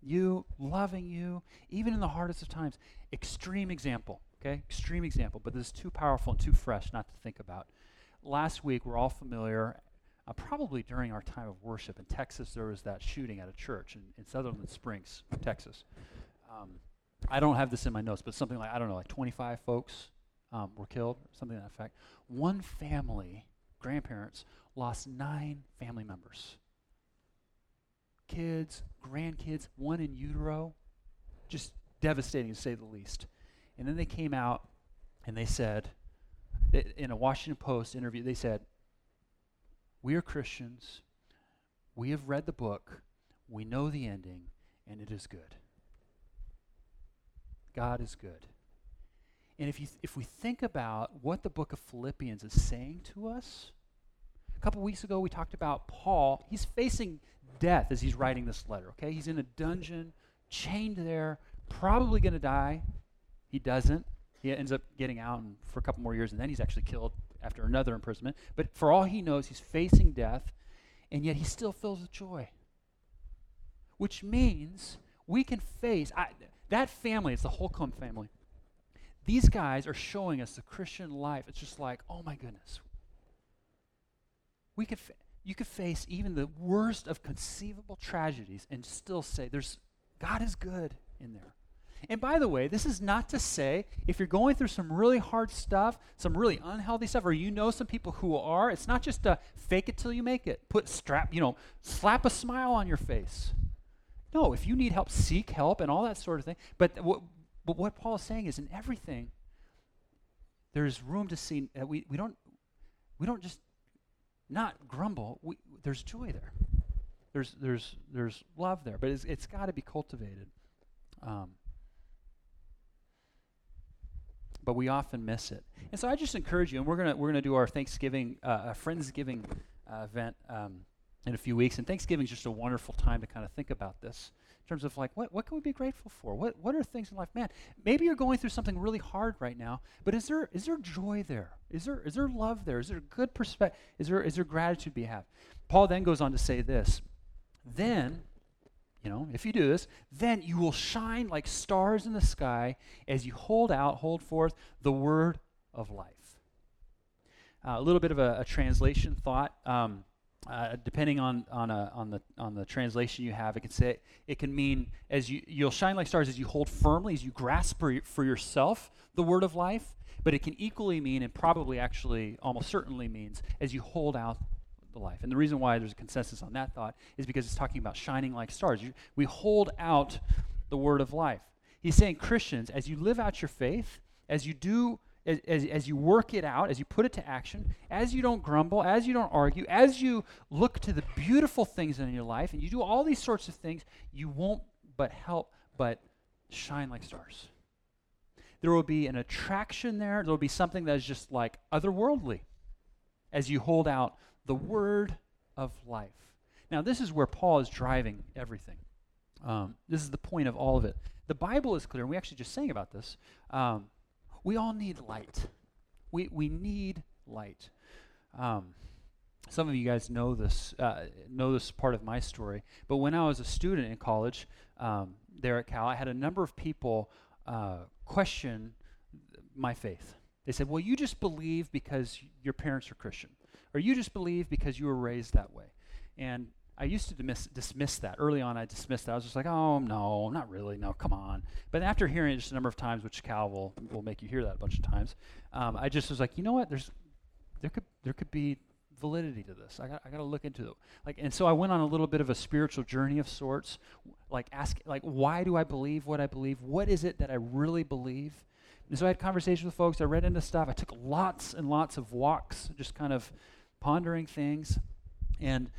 you, 0.00 0.44
loving 0.58 1.06
you, 1.06 1.42
even 1.70 1.94
in 1.94 2.00
the 2.00 2.08
hardest 2.08 2.42
of 2.42 2.48
times. 2.48 2.78
Extreme 3.12 3.70
example. 3.70 4.20
Okay, 4.40 4.62
extreme 4.68 5.04
example, 5.04 5.40
but 5.42 5.54
this 5.54 5.66
is 5.66 5.72
too 5.72 5.90
powerful 5.90 6.32
and 6.32 6.40
too 6.40 6.52
fresh 6.52 6.92
not 6.92 7.06
to 7.06 7.14
think 7.22 7.38
about. 7.38 7.68
Last 8.24 8.64
week, 8.64 8.84
we're 8.84 8.96
all 8.96 9.08
familiar, 9.08 9.80
uh, 10.26 10.32
probably 10.32 10.82
during 10.82 11.12
our 11.12 11.22
time 11.22 11.48
of 11.48 11.62
worship 11.62 11.98
in 11.98 12.04
Texas, 12.06 12.52
there 12.54 12.66
was 12.66 12.82
that 12.82 13.02
shooting 13.02 13.38
at 13.38 13.48
a 13.48 13.52
church 13.52 13.94
in, 13.94 14.02
in 14.18 14.26
Sutherland 14.26 14.68
Springs, 14.68 15.22
Texas. 15.42 15.84
Um, 16.50 16.70
I 17.28 17.38
don't 17.38 17.56
have 17.56 17.70
this 17.70 17.86
in 17.86 17.92
my 17.92 18.00
notes, 18.00 18.22
but 18.22 18.34
something 18.34 18.58
like, 18.58 18.72
I 18.72 18.78
don't 18.78 18.88
know, 18.88 18.96
like 18.96 19.08
25 19.08 19.60
folks 19.60 20.08
um, 20.52 20.70
were 20.76 20.86
killed, 20.86 21.18
something 21.38 21.56
to 21.56 21.62
that 21.62 21.70
effect. 21.70 21.96
One 22.26 22.60
family, 22.60 23.46
grandparents, 23.78 24.44
lost 24.76 25.06
nine 25.06 25.62
family 25.78 26.04
members 26.04 26.56
kids, 28.28 28.82
grandkids, 29.06 29.68
one 29.76 30.00
in 30.00 30.14
utero. 30.14 30.74
Just 31.48 31.72
devastating 32.00 32.54
to 32.54 32.60
say 32.60 32.74
the 32.74 32.84
least. 32.84 33.26
And 33.78 33.86
then 33.86 33.96
they 33.96 34.06
came 34.06 34.32
out 34.32 34.68
and 35.26 35.36
they 35.36 35.44
said, 35.44 35.90
in 36.96 37.10
a 37.10 37.16
Washington 37.16 37.56
Post 37.56 37.94
interview, 37.94 38.22
they 38.22 38.34
said, 38.34 38.62
We 40.02 40.14
are 40.14 40.22
Christians. 40.22 41.02
We 41.94 42.10
have 42.10 42.28
read 42.28 42.46
the 42.46 42.52
book. 42.52 43.02
We 43.48 43.64
know 43.64 43.90
the 43.90 44.06
ending, 44.06 44.44
and 44.90 45.00
it 45.00 45.10
is 45.10 45.26
good. 45.26 45.56
God 47.76 48.00
is 48.00 48.14
good. 48.14 48.46
And 49.58 49.68
if, 49.68 49.78
you 49.78 49.86
th- 49.86 49.98
if 50.02 50.16
we 50.16 50.24
think 50.24 50.62
about 50.62 51.10
what 51.20 51.42
the 51.42 51.50
book 51.50 51.74
of 51.74 51.78
Philippians 51.78 52.42
is 52.42 52.60
saying 52.60 53.02
to 53.12 53.28
us, 53.28 53.72
couple 54.62 54.80
weeks 54.82 55.04
ago 55.04 55.18
we 55.18 55.28
talked 55.28 55.54
about 55.54 55.88
Paul. 55.88 56.44
He's 56.48 56.64
facing 56.64 57.20
death 57.58 57.88
as 57.90 58.00
he's 58.00 58.14
writing 58.14 58.44
this 58.44 58.64
letter, 58.68 58.88
okay? 58.90 59.12
He's 59.12 59.28
in 59.28 59.38
a 59.38 59.42
dungeon, 59.42 60.12
chained 60.48 60.96
there, 60.96 61.38
probably 61.68 62.20
going 62.20 62.32
to 62.32 62.38
die. 62.38 62.82
He 63.48 63.58
doesn't. 63.58 64.06
He 64.40 64.52
ends 64.52 64.72
up 64.72 64.82
getting 64.98 65.18
out 65.18 65.42
for 65.66 65.78
a 65.78 65.82
couple 65.82 66.02
more 66.02 66.14
years, 66.14 66.32
and 66.32 66.40
then 66.40 66.48
he's 66.48 66.60
actually 66.60 66.82
killed 66.82 67.12
after 67.42 67.64
another 67.64 67.94
imprisonment. 67.94 68.36
But 68.56 68.74
for 68.74 68.90
all 68.90 69.04
he 69.04 69.22
knows, 69.22 69.46
he's 69.46 69.60
facing 69.60 70.12
death, 70.12 70.52
and 71.10 71.24
yet 71.24 71.36
he 71.36 71.44
still 71.44 71.72
fills 71.72 72.00
with 72.00 72.10
joy. 72.10 72.48
Which 73.98 74.22
means 74.22 74.98
we 75.26 75.44
can 75.44 75.60
face 75.60 76.10
I, 76.16 76.28
that 76.70 76.90
family, 76.90 77.32
it's 77.32 77.42
the 77.42 77.48
Holcomb 77.50 77.92
family. 77.92 78.28
These 79.24 79.48
guys 79.48 79.86
are 79.86 79.94
showing 79.94 80.40
us 80.40 80.54
the 80.54 80.62
Christian 80.62 81.12
life. 81.12 81.44
It's 81.46 81.60
just 81.60 81.78
like, 81.78 82.00
oh 82.10 82.22
my 82.24 82.34
goodness. 82.34 82.80
We 84.76 84.86
could, 84.86 84.98
fa- 84.98 85.14
you 85.44 85.54
could 85.54 85.66
face 85.66 86.06
even 86.08 86.34
the 86.34 86.48
worst 86.58 87.06
of 87.06 87.22
conceivable 87.22 87.96
tragedies 87.96 88.66
and 88.70 88.84
still 88.84 89.22
say, 89.22 89.48
"There's 89.48 89.78
God 90.18 90.42
is 90.42 90.54
good 90.54 90.94
in 91.20 91.34
there." 91.34 91.54
And 92.08 92.20
by 92.20 92.38
the 92.38 92.48
way, 92.48 92.68
this 92.68 92.84
is 92.84 93.00
not 93.00 93.28
to 93.28 93.38
say 93.38 93.86
if 94.06 94.18
you're 94.18 94.26
going 94.26 94.56
through 94.56 94.68
some 94.68 94.92
really 94.92 95.18
hard 95.18 95.50
stuff, 95.50 95.98
some 96.16 96.36
really 96.36 96.60
unhealthy 96.62 97.06
stuff, 97.06 97.24
or 97.24 97.32
you 97.32 97.50
know 97.50 97.70
some 97.70 97.86
people 97.86 98.12
who 98.12 98.36
are, 98.36 98.70
it's 98.70 98.88
not 98.88 99.02
just 99.02 99.22
to 99.22 99.38
fake 99.56 99.88
it 99.88 99.96
till 99.96 100.12
you 100.12 100.22
make 100.22 100.46
it. 100.46 100.68
Put 100.68 100.88
strap, 100.88 101.32
you 101.32 101.40
know, 101.40 101.56
slap 101.80 102.24
a 102.24 102.30
smile 102.30 102.72
on 102.72 102.88
your 102.88 102.96
face. 102.96 103.52
No, 104.34 104.52
if 104.52 104.66
you 104.66 104.74
need 104.74 104.92
help, 104.92 105.10
seek 105.10 105.50
help 105.50 105.80
and 105.80 105.90
all 105.90 106.04
that 106.04 106.16
sort 106.16 106.38
of 106.38 106.44
thing. 106.44 106.56
But 106.78 107.02
what, 107.04 107.20
but 107.64 107.76
what 107.76 107.94
Paul 107.94 108.16
is 108.16 108.22
saying 108.22 108.46
is 108.46 108.58
in 108.58 108.68
everything, 108.72 109.30
there's 110.72 111.02
room 111.02 111.28
to 111.28 111.36
see 111.36 111.68
that 111.74 111.86
we, 111.86 112.04
we 112.08 112.16
don't 112.16 112.36
we 113.18 113.26
don't 113.26 113.42
just 113.42 113.60
not 114.52 114.76
grumble. 114.86 115.40
We, 115.42 115.56
there's 115.82 116.02
joy 116.02 116.32
there. 116.32 116.52
There's 117.32 117.56
there's 117.60 117.96
there's 118.12 118.44
love 118.56 118.84
there, 118.84 118.98
but 118.98 119.08
it's, 119.10 119.24
it's 119.24 119.46
got 119.46 119.66
to 119.66 119.72
be 119.72 119.82
cultivated. 119.82 120.48
Um, 121.22 121.50
but 124.64 124.74
we 124.74 124.88
often 124.88 125.24
miss 125.24 125.50
it. 125.50 125.64
And 125.90 125.98
so 125.98 126.08
I 126.08 126.14
just 126.14 126.34
encourage 126.34 126.72
you, 126.72 126.78
and 126.78 126.86
we're 126.86 126.96
gonna 126.96 127.16
we're 127.16 127.28
gonna 127.28 127.42
do 127.42 127.54
our 127.54 127.66
Thanksgiving, 127.66 128.36
uh, 128.42 128.74
Friendsgiving 128.74 129.44
uh, 129.90 130.04
event 130.04 130.36
um, 130.48 130.80
in 131.26 131.34
a 131.34 131.38
few 131.38 131.56
weeks. 131.56 131.78
And 131.78 131.86
Thanksgiving 131.86 132.24
is 132.24 132.30
just 132.30 132.46
a 132.46 132.50
wonderful 132.50 132.94
time 132.94 133.22
to 133.22 133.26
kind 133.26 133.44
of 133.44 133.52
think 133.52 133.70
about 133.70 134.00
this 134.00 134.30
in 134.62 134.68
terms 134.68 134.84
of 134.84 134.96
like 134.96 135.10
what 135.14 135.32
what 135.32 135.46
can 135.46 135.56
we 135.56 135.60
be 135.60 135.72
grateful 135.72 136.10
for? 136.20 136.34
What 136.34 136.56
what 136.60 136.74
are 136.74 136.82
things 136.82 137.10
in 137.10 137.16
life? 137.16 137.28
Man, 137.34 137.48
maybe 137.84 138.04
you're 138.04 138.14
going 138.14 138.38
through 138.38 138.50
something 138.50 138.78
really 138.78 138.98
hard 138.98 139.34
right 139.40 139.58
now, 139.58 139.80
but 140.04 140.14
is 140.14 140.26
there 140.26 140.48
is 140.52 140.66
there 140.66 140.78
joy 140.78 141.24
there? 141.26 141.50
Is 141.70 141.84
there 141.84 142.00
is 142.04 142.14
there 142.14 142.28
love 142.28 142.64
there? 142.64 142.78
Is 142.78 142.88
there 142.88 143.00
good 143.00 143.34
perspective? 143.34 143.78
Is 143.98 144.08
there 144.08 144.22
is 144.22 144.36
there 144.36 144.44
gratitude 144.44 144.92
we 144.94 145.04
have? 145.04 145.24
Paul 145.68 145.88
then 145.88 146.02
goes 146.02 146.20
on 146.20 146.32
to 146.32 146.38
say 146.38 146.60
this. 146.60 147.02
Then 147.64 148.22
you 149.02 149.10
know, 149.10 149.26
if 149.32 149.44
you 149.44 149.52
do 149.52 149.68
this, 149.68 149.88
then 150.12 150.42
you 150.42 150.58
will 150.58 150.72
shine 150.72 151.26
like 151.26 151.48
stars 151.48 152.06
in 152.06 152.12
the 152.12 152.20
sky 152.20 152.76
as 153.08 153.26
you 153.26 153.34
hold 153.34 153.72
out, 153.72 153.96
hold 153.96 154.22
forth 154.22 154.54
the 154.80 154.92
word 154.92 155.40
of 155.74 155.90
life. 155.90 156.08
Uh, 157.66 157.76
a 157.78 157.80
little 157.80 158.00
bit 158.00 158.12
of 158.12 158.18
a, 158.18 158.38
a 158.40 158.44
translation 158.44 159.16
thought. 159.16 159.54
Um, 159.66 160.04
uh, 160.50 160.76
depending 160.84 161.20
on 161.20 161.44
on, 161.50 161.70
a, 161.70 161.92
on 161.94 162.10
the 162.10 162.20
on 162.36 162.54
the 162.54 162.64
translation 162.64 163.24
you 163.24 163.32
have, 163.32 163.56
it 163.56 163.60
can 163.60 163.70
say 163.70 163.98
it 164.26 164.38
can 164.38 164.54
mean 164.54 164.88
as 165.10 165.30
you 165.30 165.42
you'll 165.46 165.70
shine 165.70 165.94
like 165.94 166.06
stars 166.06 166.28
as 166.28 166.38
you 166.38 166.46
hold 166.46 166.68
firmly, 166.68 167.14
as 167.14 167.24
you 167.24 167.30
grasp 167.30 167.78
for, 167.78 168.00
for 168.02 168.24
yourself 168.24 168.90
the 169.14 169.22
word 169.22 169.44
of 169.44 169.54
life. 169.54 169.84
But 170.24 170.34
it 170.34 170.42
can 170.42 170.54
equally 170.56 171.00
mean, 171.00 171.22
and 171.22 171.34
probably 171.34 171.80
actually 171.80 172.38
almost 172.40 172.68
certainly 172.68 173.08
means, 173.08 173.42
as 173.60 173.74
you 173.74 173.80
hold 173.80 174.16
out 174.16 174.38
the 174.92 175.00
life. 175.00 175.18
And 175.22 175.32
the 175.32 175.36
reason 175.36 175.58
why 175.58 175.78
there's 175.78 175.92
a 175.92 175.96
consensus 175.96 176.42
on 176.42 176.52
that 176.52 176.74
thought 176.74 176.94
is 177.16 177.26
because 177.26 177.46
it's 177.46 177.54
talking 177.54 177.78
about 177.78 177.96
shining 177.96 178.32
like 178.32 178.50
stars. 178.50 178.82
You, 178.82 178.92
we 179.16 179.24
hold 179.24 179.70
out 179.78 180.18
the 180.70 180.76
word 180.76 181.00
of 181.00 181.12
life. 181.12 181.40
He's 181.82 181.96
saying, 181.96 182.16
Christians, 182.16 182.70
as 182.70 182.88
you 182.88 182.96
live 182.96 183.18
out 183.18 183.42
your 183.42 183.48
faith, 183.48 184.00
as 184.28 184.46
you 184.46 184.54
do 184.54 185.00
as, 185.24 185.64
as, 185.64 185.86
you 185.86 185.96
work 185.96 186.34
it 186.34 186.44
out, 186.44 186.70
as 186.70 186.78
you 186.78 186.84
put 186.84 187.06
it 187.06 187.12
to 187.12 187.28
action, 187.28 187.74
as 187.90 188.12
you 188.12 188.22
don't 188.22 188.42
grumble, 188.42 188.82
as 188.82 189.06
you 189.06 189.14
don't 189.14 189.32
argue, 189.32 189.64
as 189.68 190.02
you 190.02 190.24
look 190.50 190.80
to 190.80 190.92
the 190.92 191.04
beautiful 191.14 191.64
things 191.64 192.00
in 192.00 192.12
your 192.12 192.24
life, 192.24 192.52
and 192.52 192.62
you 192.62 192.68
do 192.68 192.82
all 192.82 193.04
these 193.04 193.22
sorts 193.22 193.46
of 193.48 193.54
things, 193.54 193.84
you 194.12 194.28
won't 194.28 194.62
but 194.96 195.12
help 195.12 195.52
but 195.76 196.00
shine 196.50 196.90
like 196.90 197.04
stars. 197.04 197.48
There 198.60 198.72
will 198.72 198.82
be 198.82 199.06
an 199.06 199.16
attraction 199.16 199.98
there. 199.98 200.22
There 200.22 200.32
will 200.32 200.38
be 200.38 200.48
something 200.48 200.84
that 200.84 200.96
is 200.96 201.04
just 201.04 201.32
like 201.32 201.58
otherworldly 201.72 202.40
as 203.32 203.50
you 203.50 203.60
hold 203.60 203.88
out 203.88 204.16
the 204.46 204.54
word 204.54 205.16
of 205.56 205.72
life. 205.86 206.10
Now, 206.70 206.82
this 206.82 207.00
is 207.00 207.12
where 207.12 207.26
Paul 207.26 207.58
is 207.58 207.68
driving 207.68 208.22
everything. 208.34 208.76
Um, 209.44 209.74
this 209.88 210.02
is 210.02 210.10
the 210.10 210.18
point 210.18 210.48
of 210.48 210.56
all 210.56 210.76
of 210.76 210.84
it. 210.84 210.96
The 211.26 211.34
Bible 211.34 211.76
is 211.76 211.86
clear, 211.86 212.04
and 212.04 212.10
we 212.10 212.16
actually 212.16 212.36
just 212.36 212.52
sang 212.52 212.70
about 212.70 212.92
this. 212.92 213.16
Um, 213.50 213.86
we 214.44 214.56
all 214.56 214.72
need 214.72 214.98
light. 215.08 215.46
We, 216.10 216.28
we 216.30 216.48
need 216.48 217.02
light. 217.26 217.70
Um, 218.38 218.74
some 219.48 219.68
of 219.68 219.74
you 219.74 219.84
guys 219.84 220.08
know 220.08 220.34
this 220.34 220.74
uh, 220.78 221.04
know 221.28 221.52
this 221.52 221.70
part 221.70 221.94
of 221.94 222.02
my 222.02 222.20
story. 222.20 222.62
But 222.88 222.96
when 222.96 223.14
I 223.14 223.26
was 223.26 223.40
a 223.40 223.44
student 223.44 223.88
in 223.88 223.96
college 223.96 224.48
um, 224.78 225.14
there 225.40 225.58
at 225.58 225.66
Cal, 225.66 225.86
I 225.86 225.94
had 225.94 226.08
a 226.08 226.14
number 226.14 226.42
of 226.42 226.56
people 226.56 227.10
uh, 227.46 227.80
question 228.04 228.72
my 229.54 229.74
faith. 229.74 230.16
They 230.46 230.52
said, 230.52 230.68
"Well, 230.68 230.80
you 230.80 230.96
just 230.96 231.20
believe 231.20 231.70
because 231.70 232.18
your 232.42 232.54
parents 232.54 232.90
are 232.90 232.94
Christian, 232.94 233.30
or 233.74 233.80
you 233.80 233.94
just 233.94 234.12
believe 234.14 234.48
because 234.48 234.78
you 234.78 234.86
were 234.86 234.96
raised 234.96 235.34
that 235.34 235.52
way." 235.52 235.66
And 236.16 236.48
I 236.78 236.84
used 236.84 237.08
to 237.08 237.14
dismiss, 237.14 237.46
dismiss 237.46 237.98
that. 237.98 238.16
Early 238.18 238.40
on, 238.40 238.56
I 238.56 238.64
dismissed 238.64 239.06
that. 239.06 239.12
I 239.12 239.14
was 239.14 239.24
just 239.24 239.36
like, 239.36 239.46
oh, 239.46 239.78
no, 239.78 240.30
not 240.30 240.48
really. 240.48 240.76
No, 240.76 240.92
come 240.92 241.12
on. 241.12 241.42
But 241.70 241.82
after 241.82 242.08
hearing 242.08 242.32
it 242.32 242.36
just 242.36 242.50
a 242.50 242.54
number 242.54 242.68
of 242.68 242.76
times, 242.76 243.04
which 243.04 243.22
Cal 243.22 243.50
will, 243.50 243.74
will 243.90 244.02
make 244.02 244.22
you 244.22 244.28
hear 244.28 244.42
that 244.44 244.54
a 244.54 244.58
bunch 244.58 244.78
of 244.78 244.82
times, 244.82 245.14
um, 245.52 245.76
I 245.76 245.88
just 245.88 246.08
was 246.10 246.18
like, 246.18 246.32
you 246.36 246.42
know 246.42 246.52
what? 246.52 246.70
There's, 246.70 246.90
there, 247.60 247.70
could, 247.70 247.84
there 248.02 248.14
could 248.14 248.30
be 248.30 248.56
validity 249.00 249.42
to 249.42 249.54
this. 249.54 249.80
I 249.80 249.88
got, 249.88 250.02
I 250.04 250.10
got 250.10 250.16
to 250.16 250.22
look 250.22 250.44
into 250.44 250.62
it. 250.68 250.74
Like, 251.04 251.18
and 251.20 251.32
so 251.32 251.46
I 251.46 251.52
went 251.52 251.72
on 251.72 251.80
a 251.80 251.86
little 251.86 252.06
bit 252.06 252.20
of 252.20 252.30
a 252.30 252.34
spiritual 252.34 252.84
journey 252.84 253.18
of 253.18 253.28
sorts, 253.28 253.78
like 254.30 254.46
ask, 254.50 254.78
like, 254.86 255.02
why 255.02 255.44
do 255.44 255.56
I 255.56 255.64
believe 255.64 256.06
what 256.06 256.20
I 256.20 256.26
believe? 256.26 256.60
What 256.62 256.88
is 256.88 257.04
it 257.04 257.18
that 257.18 257.30
I 257.30 257.34
really 257.34 257.82
believe? 257.82 258.32
And 258.88 258.98
so 258.98 259.06
I 259.06 259.08
had 259.08 259.18
conversations 259.18 259.64
with 259.66 259.74
folks. 259.74 260.00
I 260.00 260.04
read 260.04 260.24
into 260.24 260.40
stuff. 260.40 260.68
I 260.68 260.72
took 260.72 260.92
lots 261.02 261.54
and 261.54 261.68
lots 261.68 261.96
of 261.96 262.12
walks, 262.12 262.70
just 262.76 262.94
kind 262.94 263.12
of 263.12 263.30
pondering 263.80 264.26
things. 264.26 264.78
And 265.40 265.70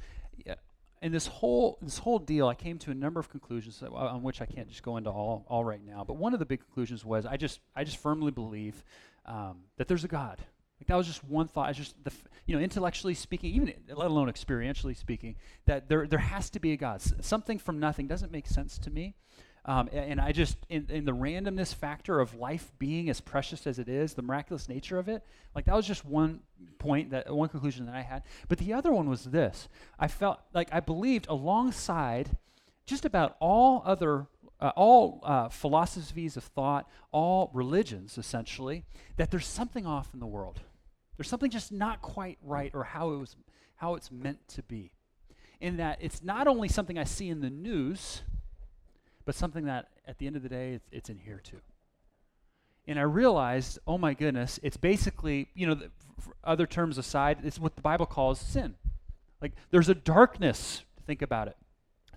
and 1.04 1.13
this 1.13 1.28
whole 1.28 1.78
this 1.82 1.98
whole 1.98 2.18
deal, 2.18 2.48
I 2.48 2.56
came 2.56 2.80
to 2.80 2.92
a 2.92 2.94
number 2.94 3.20
of 3.20 3.30
conclusions 3.30 3.82
that, 3.82 3.89
on 3.89 4.24
which 4.24 4.42
I 4.42 4.46
can't 4.46 4.70
just 4.70 4.84
go 4.84 4.96
into 4.96 5.10
all 5.10 5.46
all 5.50 5.66
right 5.66 5.86
now. 5.86 6.06
But 6.08 6.16
one 6.16 6.34
of 6.34 6.39
the 6.39 6.46
big 6.46 6.62
conclusions 6.62 7.04
was 7.04 7.26
I 7.26 7.36
just 7.36 7.60
I 7.76 7.84
just 7.84 7.98
firmly 7.98 8.32
believe 8.32 8.84
um, 9.26 9.60
that 9.76 9.89
there's 9.89 10.06
a 10.06 10.08
God. 10.08 10.39
Like 10.80 10.88
that 10.88 10.96
was 10.96 11.06
just 11.06 11.22
one 11.26 11.50
thought. 11.50 11.68
I 11.68 11.74
just 11.74 12.02
the 12.06 12.12
you 12.46 12.56
know 12.56 12.62
intellectually 12.62 13.16
speaking, 13.16 13.54
even 13.54 13.74
let 13.89 14.08
alone 14.08 14.32
experientially 14.32 14.96
speaking, 14.96 15.36
that 15.66 15.89
there 15.89 16.08
there 16.08 16.20
has 16.20 16.50
to 16.52 16.60
be 16.62 16.72
a 16.72 16.78
God. 16.78 16.96
S- 16.96 17.13
something 17.20 17.60
from 17.60 17.82
nothing 17.82 18.08
doesn't 18.08 18.32
make 18.32 18.48
sense 18.48 18.78
to 18.80 18.89
me. 18.89 19.13
Um, 19.65 19.89
and, 19.93 20.19
I 20.19 20.34
just, 20.34 20.58
in, 20.67 20.88
in, 20.89 21.06
the 21.06 21.13
randomness 21.13 21.73
factor 21.73 22.19
of 22.19 22.36
life 22.36 22.73
being 22.80 23.10
as 23.10 23.21
precious 23.21 23.65
as 23.65 23.80
it 23.80 23.88
is, 23.88 24.13
the 24.13 24.21
miraculous 24.21 24.67
nature 24.67 24.99
of 24.99 25.08
it, 25.08 25.23
like 25.56 25.65
that 25.65 25.76
was 25.76 25.88
just 25.88 26.04
one 26.04 26.41
point, 26.80 27.12
that 27.12 27.34
one 27.34 27.47
conclusion 27.47 27.86
that 27.86 27.95
I 27.95 28.02
had. 28.02 28.23
But 28.49 28.58
the 28.58 28.73
other 28.73 28.91
one 28.91 29.10
was 29.10 29.23
this 29.23 29.69
I 29.97 30.10
felt 30.10 30.41
like 30.54 30.67
I 30.73 30.82
believed 30.82 31.28
alongside 31.30 32.36
just 32.86 33.06
about 33.06 33.38
all 33.39 33.82
other, 33.86 34.28
uh, 34.60 34.73
all 34.76 35.21
uh, 35.23 35.47
philosophies 35.47 36.36
of 36.36 36.43
thought, 36.43 36.89
all 37.13 37.49
religions 37.54 38.17
essentially, 38.17 38.84
that 39.15 39.32
there's 39.32 39.47
something 39.47 39.86
off 39.86 40.10
in 40.13 40.19
the 40.19 40.28
world. 40.28 40.60
There's 41.15 41.30
something 41.30 41.52
just 41.52 41.71
not 41.71 42.02
quite 42.02 42.38
right 42.41 42.71
or 42.73 42.84
how 42.84 43.12
it 43.12 43.17
was, 43.17 43.38
how 43.78 43.95
it's 43.95 44.12
meant 44.12 44.45
to 44.49 44.63
be. 44.63 44.91
In 45.62 45.78
that 45.78 45.99
it's 46.02 46.21
not 46.21 46.47
only 46.49 46.67
something 46.67 46.97
I 46.97 47.06
see 47.06 47.30
in 47.30 47.39
the 47.39 47.49
news, 47.49 48.23
but 49.25 49.36
something 49.36 49.65
that 49.65 49.89
at 50.07 50.17
the 50.17 50.27
end 50.27 50.36
of 50.36 50.43
the 50.43 50.49
day, 50.49 50.73
it's, 50.73 50.89
it's 50.91 51.09
in 51.09 51.17
here 51.17 51.41
too. 51.43 51.62
And 52.88 52.99
I 52.99 53.03
realized, 53.03 53.79
oh 53.88 53.97
my 53.97 54.13
goodness, 54.13 54.59
it's 54.62 54.77
basically, 54.77 55.47
you 55.53 55.67
know, 55.67 55.75
the, 55.75 55.89
other 56.43 56.67
terms 56.67 56.97
aside, 56.97 57.39
it's 57.43 57.59
what 57.59 57.75
the 57.75 57.81
Bible 57.81 58.05
calls 58.05 58.39
sin. 58.39 58.75
Like 59.41 59.53
there's 59.71 59.89
a 59.89 59.95
darkness 59.95 60.83
think 61.05 61.21
about 61.21 61.47
it. 61.47 61.57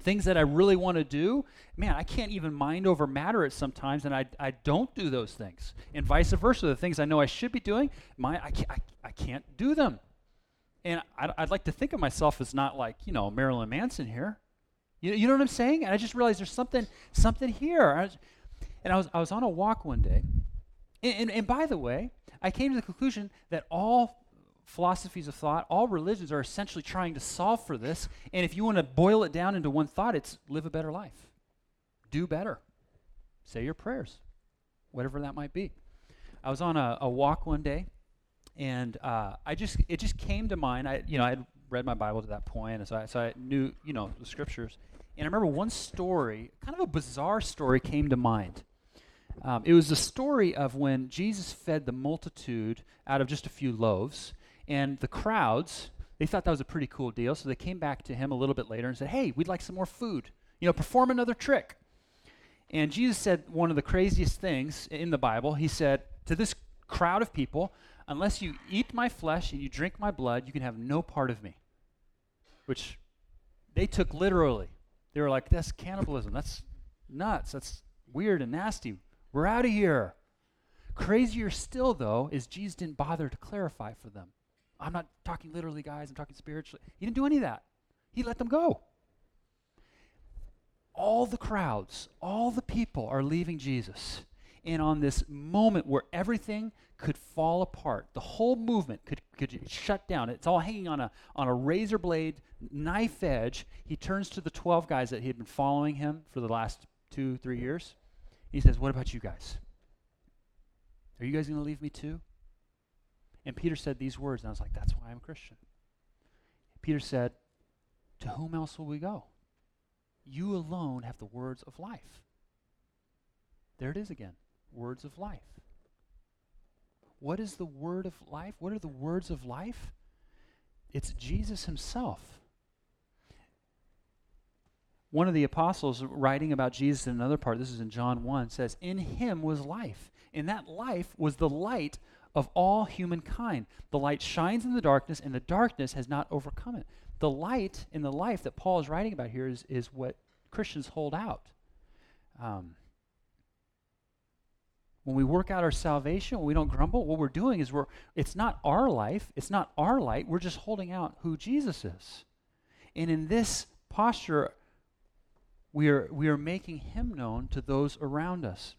Things 0.00 0.24
that 0.26 0.36
I 0.36 0.42
really 0.42 0.76
want 0.76 0.98
to 0.98 1.04
do, 1.04 1.44
man, 1.76 1.94
I 1.96 2.04
can't 2.04 2.30
even 2.30 2.54
mind 2.54 2.86
over 2.86 3.06
matter 3.06 3.44
it 3.44 3.52
sometimes, 3.52 4.04
and 4.04 4.14
I, 4.14 4.26
I 4.38 4.52
don't 4.52 4.94
do 4.94 5.10
those 5.10 5.34
things. 5.34 5.74
And 5.94 6.06
vice 6.06 6.32
versa, 6.32 6.66
the 6.66 6.76
things 6.76 7.00
I 7.00 7.04
know 7.06 7.20
I 7.20 7.26
should 7.26 7.50
be 7.50 7.58
doing, 7.58 7.90
my 8.16 8.40
I 8.42 8.50
can't, 8.50 8.70
I, 8.70 8.76
I 9.02 9.10
can't 9.10 9.44
do 9.56 9.74
them. 9.74 9.98
And 10.84 11.02
I'd, 11.18 11.30
I'd 11.36 11.50
like 11.50 11.64
to 11.64 11.72
think 11.72 11.92
of 11.92 11.98
myself 11.98 12.40
as 12.40 12.54
not 12.54 12.76
like, 12.76 12.96
you 13.04 13.12
know, 13.12 13.30
Marilyn 13.30 13.68
Manson 13.68 14.06
here. 14.06 14.38
You, 15.00 15.12
you 15.12 15.26
know 15.26 15.34
what 15.34 15.40
I'm 15.40 15.48
saying? 15.48 15.84
And 15.84 15.92
I 15.92 15.96
just 15.96 16.14
realized 16.14 16.40
there's 16.40 16.50
something 16.50 16.86
something 17.12 17.48
here. 17.48 17.92
I 17.92 18.02
was, 18.04 18.18
and 18.84 18.92
I 18.92 18.96
was 18.96 19.08
I 19.12 19.20
was 19.20 19.32
on 19.32 19.42
a 19.42 19.48
walk 19.48 19.84
one 19.84 20.00
day, 20.00 20.22
and, 21.02 21.14
and, 21.14 21.30
and 21.30 21.46
by 21.46 21.66
the 21.66 21.76
way, 21.76 22.10
I 22.42 22.50
came 22.50 22.72
to 22.72 22.76
the 22.76 22.82
conclusion 22.82 23.30
that 23.50 23.64
all 23.70 24.24
philosophies 24.64 25.28
of 25.28 25.34
thought, 25.34 25.66
all 25.70 25.86
religions 25.86 26.32
are 26.32 26.40
essentially 26.40 26.82
trying 26.82 27.14
to 27.14 27.20
solve 27.20 27.64
for 27.66 27.78
this. 27.78 28.08
And 28.32 28.44
if 28.44 28.56
you 28.56 28.64
want 28.64 28.78
to 28.78 28.82
boil 28.82 29.22
it 29.22 29.32
down 29.32 29.54
into 29.54 29.70
one 29.70 29.86
thought, 29.86 30.16
it's 30.16 30.38
live 30.48 30.66
a 30.66 30.70
better 30.70 30.90
life, 30.90 31.30
do 32.10 32.26
better, 32.26 32.58
say 33.44 33.64
your 33.64 33.74
prayers, 33.74 34.18
whatever 34.90 35.20
that 35.20 35.34
might 35.34 35.52
be. 35.52 35.72
I 36.42 36.50
was 36.50 36.60
on 36.60 36.76
a, 36.76 36.98
a 37.00 37.08
walk 37.08 37.46
one 37.46 37.62
day, 37.62 37.86
and 38.56 38.96
uh, 39.02 39.34
I 39.44 39.54
just 39.54 39.78
it 39.88 39.98
just 39.98 40.16
came 40.16 40.48
to 40.48 40.56
mind. 40.56 40.88
I 40.88 41.02
you 41.06 41.18
know 41.18 41.24
I 41.24 41.30
had 41.30 41.46
read 41.70 41.84
my 41.84 41.94
Bible 41.94 42.22
to 42.22 42.28
that 42.28 42.44
point, 42.44 42.80
and 42.80 42.88
so 42.88 42.96
I, 42.96 43.06
so 43.06 43.20
I 43.20 43.32
knew, 43.36 43.72
you 43.84 43.92
know, 43.92 44.12
the 44.18 44.26
scriptures. 44.26 44.78
And 45.16 45.24
I 45.24 45.26
remember 45.26 45.46
one 45.46 45.70
story, 45.70 46.50
kind 46.64 46.74
of 46.74 46.80
a 46.80 46.86
bizarre 46.86 47.40
story, 47.40 47.80
came 47.80 48.08
to 48.08 48.16
mind. 48.16 48.62
Um, 49.42 49.62
it 49.64 49.72
was 49.72 49.88
the 49.88 49.96
story 49.96 50.54
of 50.54 50.74
when 50.74 51.08
Jesus 51.08 51.52
fed 51.52 51.86
the 51.86 51.92
multitude 51.92 52.82
out 53.06 53.20
of 53.20 53.26
just 53.26 53.46
a 53.46 53.50
few 53.50 53.72
loaves, 53.72 54.34
and 54.68 54.98
the 55.00 55.08
crowds, 55.08 55.90
they 56.18 56.26
thought 56.26 56.44
that 56.44 56.50
was 56.50 56.60
a 56.60 56.64
pretty 56.64 56.86
cool 56.86 57.10
deal, 57.10 57.34
so 57.34 57.48
they 57.48 57.54
came 57.54 57.78
back 57.78 58.02
to 58.04 58.14
him 58.14 58.32
a 58.32 58.34
little 58.34 58.54
bit 58.54 58.70
later 58.70 58.88
and 58.88 58.96
said, 58.96 59.08
Hey, 59.08 59.32
we'd 59.36 59.48
like 59.48 59.62
some 59.62 59.76
more 59.76 59.86
food. 59.86 60.30
You 60.60 60.66
know, 60.66 60.72
perform 60.72 61.10
another 61.10 61.34
trick. 61.34 61.76
And 62.70 62.90
Jesus 62.90 63.16
said 63.16 63.44
one 63.48 63.70
of 63.70 63.76
the 63.76 63.82
craziest 63.82 64.40
things 64.40 64.88
in 64.90 65.10
the 65.10 65.18
Bible. 65.18 65.54
He 65.54 65.68
said 65.68 66.02
to 66.24 66.34
this 66.34 66.54
crowd 66.88 67.22
of 67.22 67.32
people, 67.32 67.72
Unless 68.08 68.40
you 68.40 68.54
eat 68.70 68.94
my 68.94 69.08
flesh 69.08 69.52
and 69.52 69.60
you 69.60 69.68
drink 69.68 69.98
my 69.98 70.10
blood, 70.10 70.44
you 70.46 70.52
can 70.52 70.62
have 70.62 70.78
no 70.78 71.02
part 71.02 71.30
of 71.30 71.42
me. 71.42 71.56
Which 72.66 72.98
they 73.74 73.86
took 73.86 74.14
literally. 74.14 74.68
They 75.12 75.20
were 75.20 75.30
like, 75.30 75.48
that's 75.48 75.72
cannibalism. 75.72 76.32
That's 76.32 76.62
nuts. 77.08 77.52
That's 77.52 77.82
weird 78.12 78.42
and 78.42 78.52
nasty. 78.52 78.96
We're 79.32 79.46
out 79.46 79.64
of 79.64 79.70
here. 79.70 80.14
Crazier 80.94 81.50
still, 81.50 81.94
though, 81.94 82.28
is 82.32 82.46
Jesus 82.46 82.74
didn't 82.74 82.96
bother 82.96 83.28
to 83.28 83.36
clarify 83.36 83.92
for 83.94 84.08
them. 84.08 84.28
I'm 84.78 84.92
not 84.92 85.06
talking 85.24 85.52
literally, 85.52 85.82
guys. 85.82 86.08
I'm 86.08 86.16
talking 86.16 86.36
spiritually. 86.36 86.82
He 86.96 87.06
didn't 87.06 87.16
do 87.16 87.26
any 87.26 87.36
of 87.36 87.42
that. 87.42 87.64
He 88.12 88.22
let 88.22 88.38
them 88.38 88.48
go. 88.48 88.80
All 90.94 91.26
the 91.26 91.36
crowds, 91.36 92.08
all 92.20 92.50
the 92.50 92.62
people 92.62 93.06
are 93.08 93.22
leaving 93.22 93.58
Jesus. 93.58 94.22
And 94.66 94.82
on 94.82 95.00
this 95.00 95.24
moment 95.28 95.86
where 95.86 96.02
everything 96.12 96.72
could 96.96 97.18
fall 97.18 97.62
apart. 97.62 98.08
The 98.14 98.20
whole 98.20 98.56
movement 98.56 99.04
could, 99.04 99.20
could 99.36 99.70
shut 99.70 100.08
down. 100.08 100.30
It's 100.30 100.46
all 100.46 100.58
hanging 100.58 100.88
on 100.88 101.00
a, 101.00 101.10
on 101.34 101.48
a 101.48 101.54
razor 101.54 101.98
blade, 101.98 102.40
knife 102.70 103.22
edge. 103.22 103.66
He 103.84 103.96
turns 103.96 104.30
to 104.30 104.40
the 104.40 104.50
12 104.50 104.88
guys 104.88 105.10
that 105.10 105.20
he 105.20 105.26
had 105.28 105.36
been 105.36 105.46
following 105.46 105.96
him 105.96 106.22
for 106.30 106.40
the 106.40 106.48
last 106.48 106.86
two, 107.10 107.36
three 107.36 107.60
years. 107.60 107.94
He 108.50 108.60
says, 108.60 108.78
What 108.78 108.90
about 108.90 109.12
you 109.12 109.20
guys? 109.20 109.58
Are 111.20 111.26
you 111.26 111.32
guys 111.32 111.48
going 111.48 111.58
to 111.58 111.64
leave 111.64 111.82
me 111.82 111.90
too? 111.90 112.20
And 113.44 113.54
Peter 113.54 113.76
said 113.76 113.98
these 113.98 114.18
words, 114.18 114.42
and 114.42 114.48
I 114.48 114.50
was 114.50 114.60
like, 114.60 114.72
That's 114.72 114.92
why 114.92 115.10
I'm 115.10 115.18
a 115.18 115.20
Christian. 115.20 115.56
Peter 116.82 117.00
said, 117.00 117.32
To 118.20 118.28
whom 118.28 118.54
else 118.54 118.78
will 118.78 118.86
we 118.86 118.98
go? 118.98 119.24
You 120.24 120.56
alone 120.56 121.02
have 121.02 121.18
the 121.18 121.26
words 121.26 121.62
of 121.62 121.78
life. 121.78 122.22
There 123.78 123.90
it 123.90 123.96
is 123.96 124.10
again 124.10 124.32
words 124.76 125.04
of 125.04 125.18
life. 125.18 125.40
What 127.18 127.40
is 127.40 127.54
the 127.54 127.64
word 127.64 128.06
of 128.06 128.14
life? 128.30 128.54
What 128.58 128.72
are 128.72 128.78
the 128.78 128.88
words 128.88 129.30
of 129.30 129.44
life? 129.44 129.92
It's 130.92 131.12
Jesus 131.12 131.64
himself. 131.64 132.20
One 135.10 135.28
of 135.28 135.34
the 135.34 135.44
apostles 135.44 136.04
writing 136.04 136.52
about 136.52 136.72
Jesus 136.72 137.06
in 137.06 137.14
another 137.14 137.38
part, 137.38 137.58
this 137.58 137.70
is 137.70 137.80
in 137.80 137.90
John 137.90 138.22
1, 138.22 138.50
says, 138.50 138.76
In 138.80 138.98
him 138.98 139.40
was 139.40 139.60
life, 139.60 140.12
and 140.34 140.48
that 140.48 140.68
life 140.68 141.14
was 141.16 141.36
the 141.36 141.48
light 141.48 141.98
of 142.34 142.50
all 142.52 142.84
humankind. 142.84 143.66
The 143.90 143.98
light 143.98 144.20
shines 144.20 144.64
in 144.64 144.74
the 144.74 144.80
darkness, 144.82 145.20
and 145.20 145.34
the 145.34 145.40
darkness 145.40 145.94
has 145.94 146.08
not 146.08 146.26
overcome 146.30 146.76
it. 146.76 146.86
The 147.18 147.30
light 147.30 147.86
in 147.92 148.02
the 148.02 148.12
life 148.12 148.42
that 148.42 148.56
Paul 148.56 148.80
is 148.80 148.90
writing 148.90 149.14
about 149.14 149.30
here 149.30 149.48
is, 149.48 149.64
is 149.70 149.86
what 149.92 150.16
Christians 150.50 150.88
hold 150.88 151.14
out. 151.14 151.46
Um, 152.42 152.76
when 155.06 155.14
we 155.14 155.22
work 155.22 155.52
out 155.52 155.62
our 155.62 155.70
salvation, 155.70 156.36
when 156.38 156.48
we 156.48 156.52
don't 156.52 156.66
grumble, 156.66 157.06
what 157.06 157.20
we're 157.20 157.28
doing 157.28 157.60
is 157.60 157.72
we're 157.72 157.86
it's 158.16 158.34
not 158.34 158.58
our 158.64 158.90
life, 158.90 159.30
it's 159.36 159.52
not 159.52 159.70
our 159.78 160.00
light, 160.00 160.26
we're 160.26 160.40
just 160.40 160.56
holding 160.58 160.90
out 160.90 161.16
who 161.22 161.36
Jesus 161.36 161.84
is. 161.84 162.24
And 162.96 163.08
in 163.08 163.28
this 163.28 163.66
posture, 163.88 164.50
we 165.72 165.88
are 165.90 166.08
we 166.10 166.26
are 166.26 166.36
making 166.36 166.78
him 166.78 167.14
known 167.14 167.46
to 167.52 167.60
those 167.60 167.96
around 168.00 168.44
us. 168.44 168.74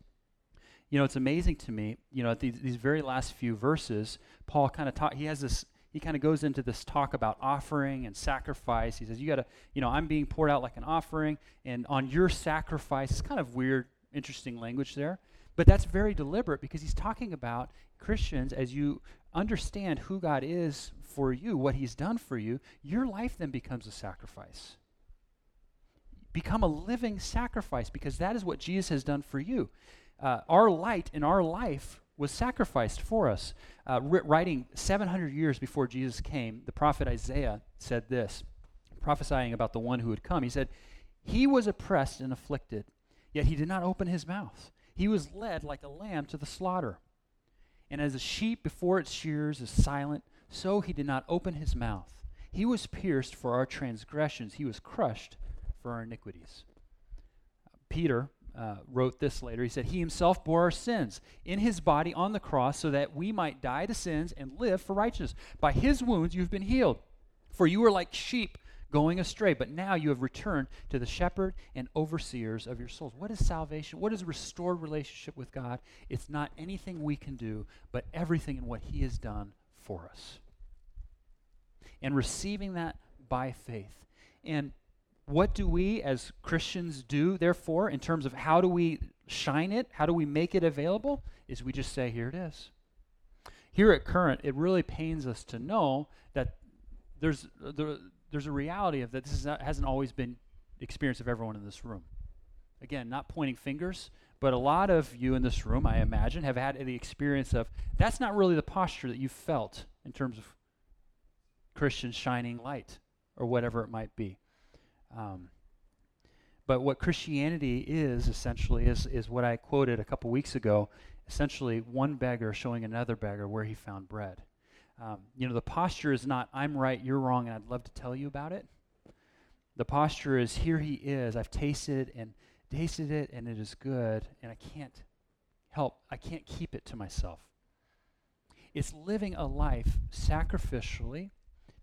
You 0.89 0.99
know, 0.99 1.05
it's 1.05 1.15
amazing 1.15 1.55
to 1.57 1.71
me, 1.71 1.95
you 2.11 2.23
know, 2.23 2.31
at 2.31 2.41
these, 2.41 2.59
these 2.61 2.75
very 2.75 3.01
last 3.01 3.31
few 3.33 3.55
verses, 3.55 4.19
Paul 4.47 4.67
kind 4.67 4.89
of 4.89 4.95
taught 4.95 5.13
he 5.13 5.25
has 5.25 5.39
this 5.39 5.63
he 5.93 6.01
kind 6.01 6.17
of 6.17 6.21
goes 6.21 6.43
into 6.43 6.61
this 6.61 6.83
talk 6.83 7.13
about 7.13 7.37
offering 7.39 8.05
and 8.05 8.13
sacrifice. 8.13 8.97
He 8.97 9.05
says, 9.05 9.21
You 9.21 9.27
got 9.27 9.37
to, 9.37 9.45
you 9.73 9.79
know, 9.79 9.87
I'm 9.87 10.07
being 10.07 10.25
poured 10.25 10.51
out 10.51 10.61
like 10.61 10.75
an 10.75 10.83
offering, 10.83 11.37
and 11.63 11.85
on 11.87 12.09
your 12.09 12.27
sacrifice, 12.27 13.11
it's 13.11 13.21
kind 13.21 13.39
of 13.39 13.55
weird, 13.55 13.85
interesting 14.13 14.59
language 14.59 14.93
there. 14.93 15.19
But 15.57 15.65
that's 15.65 15.85
very 15.85 16.13
deliberate 16.13 16.61
because 16.61 16.81
he's 16.81 16.93
talking 16.93 17.33
about 17.33 17.71
Christians 17.99 18.53
as 18.53 18.73
you 18.73 19.01
understand 19.33 19.99
who 19.99 20.19
God 20.19 20.43
is 20.45 20.91
for 21.01 21.33
you, 21.33 21.57
what 21.57 21.75
he's 21.75 21.95
done 21.95 22.19
for 22.19 22.37
you, 22.37 22.59
your 22.83 23.07
life 23.07 23.37
then 23.37 23.49
becomes 23.49 23.87
a 23.87 23.91
sacrifice. 23.91 24.77
Become 26.31 26.61
a 26.61 26.67
living 26.67 27.19
sacrifice 27.19 27.89
because 27.89 28.19
that 28.19 28.35
is 28.35 28.45
what 28.45 28.59
Jesus 28.59 28.89
has 28.89 29.03
done 29.03 29.23
for 29.23 29.39
you. 29.39 29.69
Uh, 30.21 30.41
our 30.47 30.69
light 30.69 31.09
in 31.11 31.23
our 31.23 31.41
life 31.41 31.99
was 32.17 32.29
sacrificed 32.29 33.01
for 33.01 33.27
us. 33.27 33.55
Uh, 33.87 33.99
writing 34.01 34.67
700 34.75 35.33
years 35.33 35.57
before 35.57 35.87
Jesus 35.87 36.21
came, 36.21 36.61
the 36.67 36.71
prophet 36.71 37.07
Isaiah 37.07 37.61
said 37.79 38.09
this, 38.09 38.43
prophesying 39.01 39.53
about 39.53 39.73
the 39.73 39.79
one 39.79 40.01
who 40.01 40.09
would 40.09 40.23
come. 40.23 40.43
He 40.43 40.49
said, 40.49 40.69
He 41.23 41.47
was 41.47 41.65
oppressed 41.65 42.19
and 42.19 42.31
afflicted, 42.31 42.85
yet 43.33 43.45
he 43.45 43.55
did 43.55 43.67
not 43.67 43.81
open 43.81 44.07
his 44.07 44.27
mouth. 44.27 44.71
He 44.97 45.07
was 45.07 45.31
led 45.33 45.63
like 45.63 45.83
a 45.83 45.87
lamb 45.87 46.25
to 46.25 46.37
the 46.37 46.47
slaughter. 46.47 46.97
And 47.89 48.01
as 48.01 48.15
a 48.15 48.19
sheep 48.19 48.63
before 48.63 48.99
its 48.99 49.11
shears 49.11 49.61
is 49.61 49.69
silent, 49.69 50.23
so 50.49 50.81
he 50.81 50.91
did 50.91 51.05
not 51.05 51.23
open 51.29 51.53
his 51.53 51.75
mouth. 51.75 52.11
He 52.51 52.65
was 52.65 52.87
pierced 52.87 53.35
for 53.35 53.53
our 53.53 53.67
transgressions, 53.67 54.55
he 54.55 54.65
was 54.65 54.79
crushed 54.79 55.37
for 55.81 55.91
our 55.91 56.01
iniquities. 56.01 56.63
Peter 57.89 58.29
uh, 58.57 58.77
wrote 58.91 59.19
this 59.19 59.43
later. 59.43 59.61
He 59.61 59.69
said, 59.69 59.85
He 59.85 59.99
himself 59.99 60.43
bore 60.43 60.61
our 60.61 60.71
sins 60.71 61.21
in 61.45 61.59
his 61.59 61.79
body 61.79 62.11
on 62.15 62.33
the 62.33 62.39
cross 62.39 62.79
so 62.79 62.89
that 62.89 63.15
we 63.15 63.31
might 63.31 63.61
die 63.61 63.85
to 63.85 63.93
sins 63.93 64.33
and 64.35 64.59
live 64.59 64.81
for 64.81 64.93
righteousness. 64.93 65.35
By 65.59 65.73
his 65.73 66.01
wounds 66.01 66.33
you've 66.33 66.49
been 66.49 66.63
healed. 66.63 66.97
For 67.51 67.67
you 67.67 67.81
were 67.81 67.91
like 67.91 68.13
sheep 68.15 68.57
going 68.91 69.19
astray, 69.19 69.53
but 69.53 69.69
now 69.69 69.95
you 69.95 70.09
have 70.09 70.21
returned 70.21 70.67
to 70.89 70.99
the 70.99 71.05
shepherd 71.05 71.53
and 71.75 71.87
overseers 71.95 72.67
of 72.67 72.79
your 72.79 72.87
souls. 72.87 73.13
What 73.17 73.31
is 73.31 73.45
salvation? 73.45 73.99
What 73.99 74.13
is 74.13 74.23
restored 74.23 74.81
relationship 74.81 75.35
with 75.35 75.51
God? 75.51 75.79
It's 76.09 76.29
not 76.29 76.51
anything 76.57 77.03
we 77.03 77.15
can 77.15 77.35
do, 77.35 77.65
but 77.91 78.05
everything 78.13 78.57
in 78.57 78.65
what 78.65 78.81
He 78.81 79.01
has 79.01 79.17
done 79.17 79.53
for 79.81 80.09
us. 80.11 80.39
And 82.01 82.15
receiving 82.15 82.73
that 82.73 82.97
by 83.27 83.51
faith. 83.51 84.05
And 84.43 84.71
what 85.25 85.53
do 85.53 85.67
we 85.67 86.01
as 86.01 86.31
Christians 86.41 87.03
do, 87.03 87.37
therefore, 87.37 87.89
in 87.89 87.99
terms 87.99 88.25
of 88.25 88.33
how 88.33 88.61
do 88.61 88.69
we 88.69 88.99
shine 89.27 89.73
it? 89.73 89.87
How 89.91 90.05
do 90.05 90.13
we 90.13 90.25
make 90.25 90.55
it 90.55 90.63
available? 90.63 91.23
Is 91.47 91.63
we 91.63 91.73
just 91.73 91.91
say, 91.91 92.09
here 92.09 92.29
it 92.29 92.35
is. 92.35 92.69
Here 93.71 93.91
at 93.91 94.05
Current, 94.05 94.41
it 94.43 94.55
really 94.55 94.83
pains 94.83 95.27
us 95.27 95.43
to 95.45 95.59
know 95.59 96.07
that 96.33 96.55
there's, 97.19 97.47
there, 97.61 97.97
there's 98.31 98.47
a 98.47 98.51
reality 98.51 99.01
of 99.01 99.11
that 99.11 99.23
this 99.23 99.45
not, 99.45 99.61
hasn't 99.61 99.87
always 99.87 100.11
been 100.11 100.35
the 100.79 100.83
experience 100.83 101.19
of 101.19 101.27
everyone 101.27 101.55
in 101.55 101.65
this 101.65 101.83
room. 101.85 102.03
Again, 102.81 103.09
not 103.09 103.27
pointing 103.27 103.55
fingers, 103.55 104.11
but 104.39 104.53
a 104.53 104.57
lot 104.57 104.89
of 104.89 105.15
you 105.15 105.33
in 105.33 105.41
this 105.41 105.65
room, 105.65 105.85
I 105.87 106.01
imagine, 106.01 106.43
have 106.43 106.57
had 106.57 106.77
the 106.85 106.95
experience 106.95 107.53
of 107.53 107.69
that's 107.97 108.19
not 108.19 108.35
really 108.35 108.55
the 108.55 108.61
posture 108.61 109.07
that 109.07 109.17
you 109.17 109.29
felt 109.29 109.85
in 110.05 110.11
terms 110.11 110.37
of 110.37 110.55
Christian 111.73 112.11
shining 112.11 112.57
light 112.57 112.99
or 113.35 113.47
whatever 113.47 113.83
it 113.83 113.89
might 113.89 114.15
be. 114.15 114.37
Um, 115.15 115.49
but 116.67 116.81
what 116.81 116.99
Christianity 116.99 117.79
is 117.79 118.27
essentially 118.27 118.85
is, 118.85 119.05
is 119.07 119.29
what 119.29 119.43
I 119.43 119.57
quoted 119.57 119.99
a 119.99 120.05
couple 120.05 120.29
weeks 120.29 120.55
ago 120.55 120.89
essentially, 121.27 121.79
one 121.79 122.15
beggar 122.15 122.53
showing 122.53 122.83
another 122.83 123.15
beggar 123.15 123.47
where 123.47 123.63
he 123.63 123.73
found 123.73 124.07
bread. 124.07 124.41
Um, 125.01 125.19
you 125.35 125.47
know, 125.47 125.53
the 125.53 125.61
posture 125.61 126.11
is 126.11 126.25
not, 126.25 126.49
I'm 126.53 126.75
right, 126.75 126.99
you're 127.03 127.19
wrong, 127.19 127.47
and 127.47 127.55
I'd 127.55 127.69
love 127.69 127.83
to 127.83 127.91
tell 127.91 128.15
you 128.15 128.27
about 128.27 128.51
it. 128.51 128.65
The 129.75 129.85
posture 129.85 130.39
is, 130.39 130.57
here 130.57 130.79
he 130.79 130.95
is. 130.95 131.35
I've 131.35 131.51
tasted 131.51 132.07
it 132.07 132.15
and 132.15 132.33
tasted 132.71 133.11
it, 133.11 133.29
and 133.31 133.47
it 133.47 133.59
is 133.59 133.75
good, 133.75 134.25
and 134.41 134.51
I 134.51 134.55
can't 134.73 135.03
help, 135.69 135.99
I 136.09 136.17
can't 136.17 136.45
keep 136.45 136.73
it 136.73 136.83
to 136.85 136.95
myself. 136.95 137.39
It's 138.73 138.91
living 138.93 139.35
a 139.35 139.45
life 139.45 139.97
sacrificially, 140.11 141.29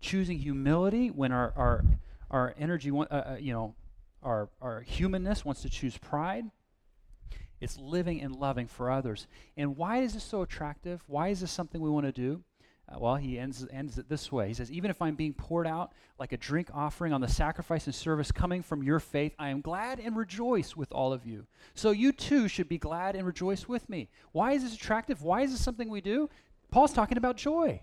choosing 0.01 0.39
humility 0.39 1.09
when 1.09 1.31
our, 1.31 1.53
our, 1.55 1.85
our 2.29 2.53
energy, 2.57 2.91
uh, 2.91 3.03
uh, 3.03 3.37
you 3.39 3.53
know, 3.53 3.75
our, 4.21 4.49
our 4.61 4.81
humanness 4.81 5.45
wants 5.45 5.61
to 5.61 5.69
choose 5.69 5.97
pride. 5.97 6.45
It's 7.61 7.79
living 7.79 8.21
and 8.21 8.35
loving 8.35 8.67
for 8.67 8.91
others. 8.91 9.27
And 9.55 9.77
why 9.77 9.99
is 9.99 10.13
this 10.13 10.23
so 10.23 10.41
attractive? 10.41 11.01
Why 11.07 11.29
is 11.29 11.39
this 11.39 11.51
something 11.51 11.79
we 11.79 11.89
want 11.89 12.05
to 12.05 12.11
do? 12.11 12.43
Uh, 12.87 12.97
well, 12.99 13.15
he 13.15 13.39
ends, 13.39 13.65
ends 13.71 13.97
it 13.97 14.07
this 14.07 14.31
way. 14.31 14.47
He 14.47 14.53
says, 14.53 14.71
Even 14.71 14.91
if 14.91 15.01
I'm 15.01 15.15
being 15.15 15.33
poured 15.33 15.65
out 15.65 15.93
like 16.19 16.33
a 16.33 16.37
drink 16.37 16.69
offering 16.73 17.13
on 17.13 17.21
the 17.21 17.27
sacrifice 17.27 17.85
and 17.87 17.95
service 17.95 18.31
coming 18.31 18.61
from 18.61 18.83
your 18.83 18.99
faith, 18.99 19.33
I 19.39 19.49
am 19.49 19.61
glad 19.61 19.99
and 19.99 20.15
rejoice 20.15 20.75
with 20.75 20.91
all 20.91 21.11
of 21.11 21.25
you. 21.25 21.47
So 21.73 21.91
you 21.91 22.11
too 22.11 22.47
should 22.47 22.69
be 22.69 22.77
glad 22.77 23.15
and 23.15 23.25
rejoice 23.25 23.67
with 23.67 23.89
me. 23.89 24.09
Why 24.31 24.51
is 24.53 24.63
this 24.63 24.75
attractive? 24.75 25.23
Why 25.23 25.41
is 25.41 25.51
this 25.51 25.63
something 25.63 25.89
we 25.89 26.01
do? 26.01 26.29
Paul's 26.71 26.93
talking 26.93 27.17
about 27.17 27.37
joy. 27.37 27.81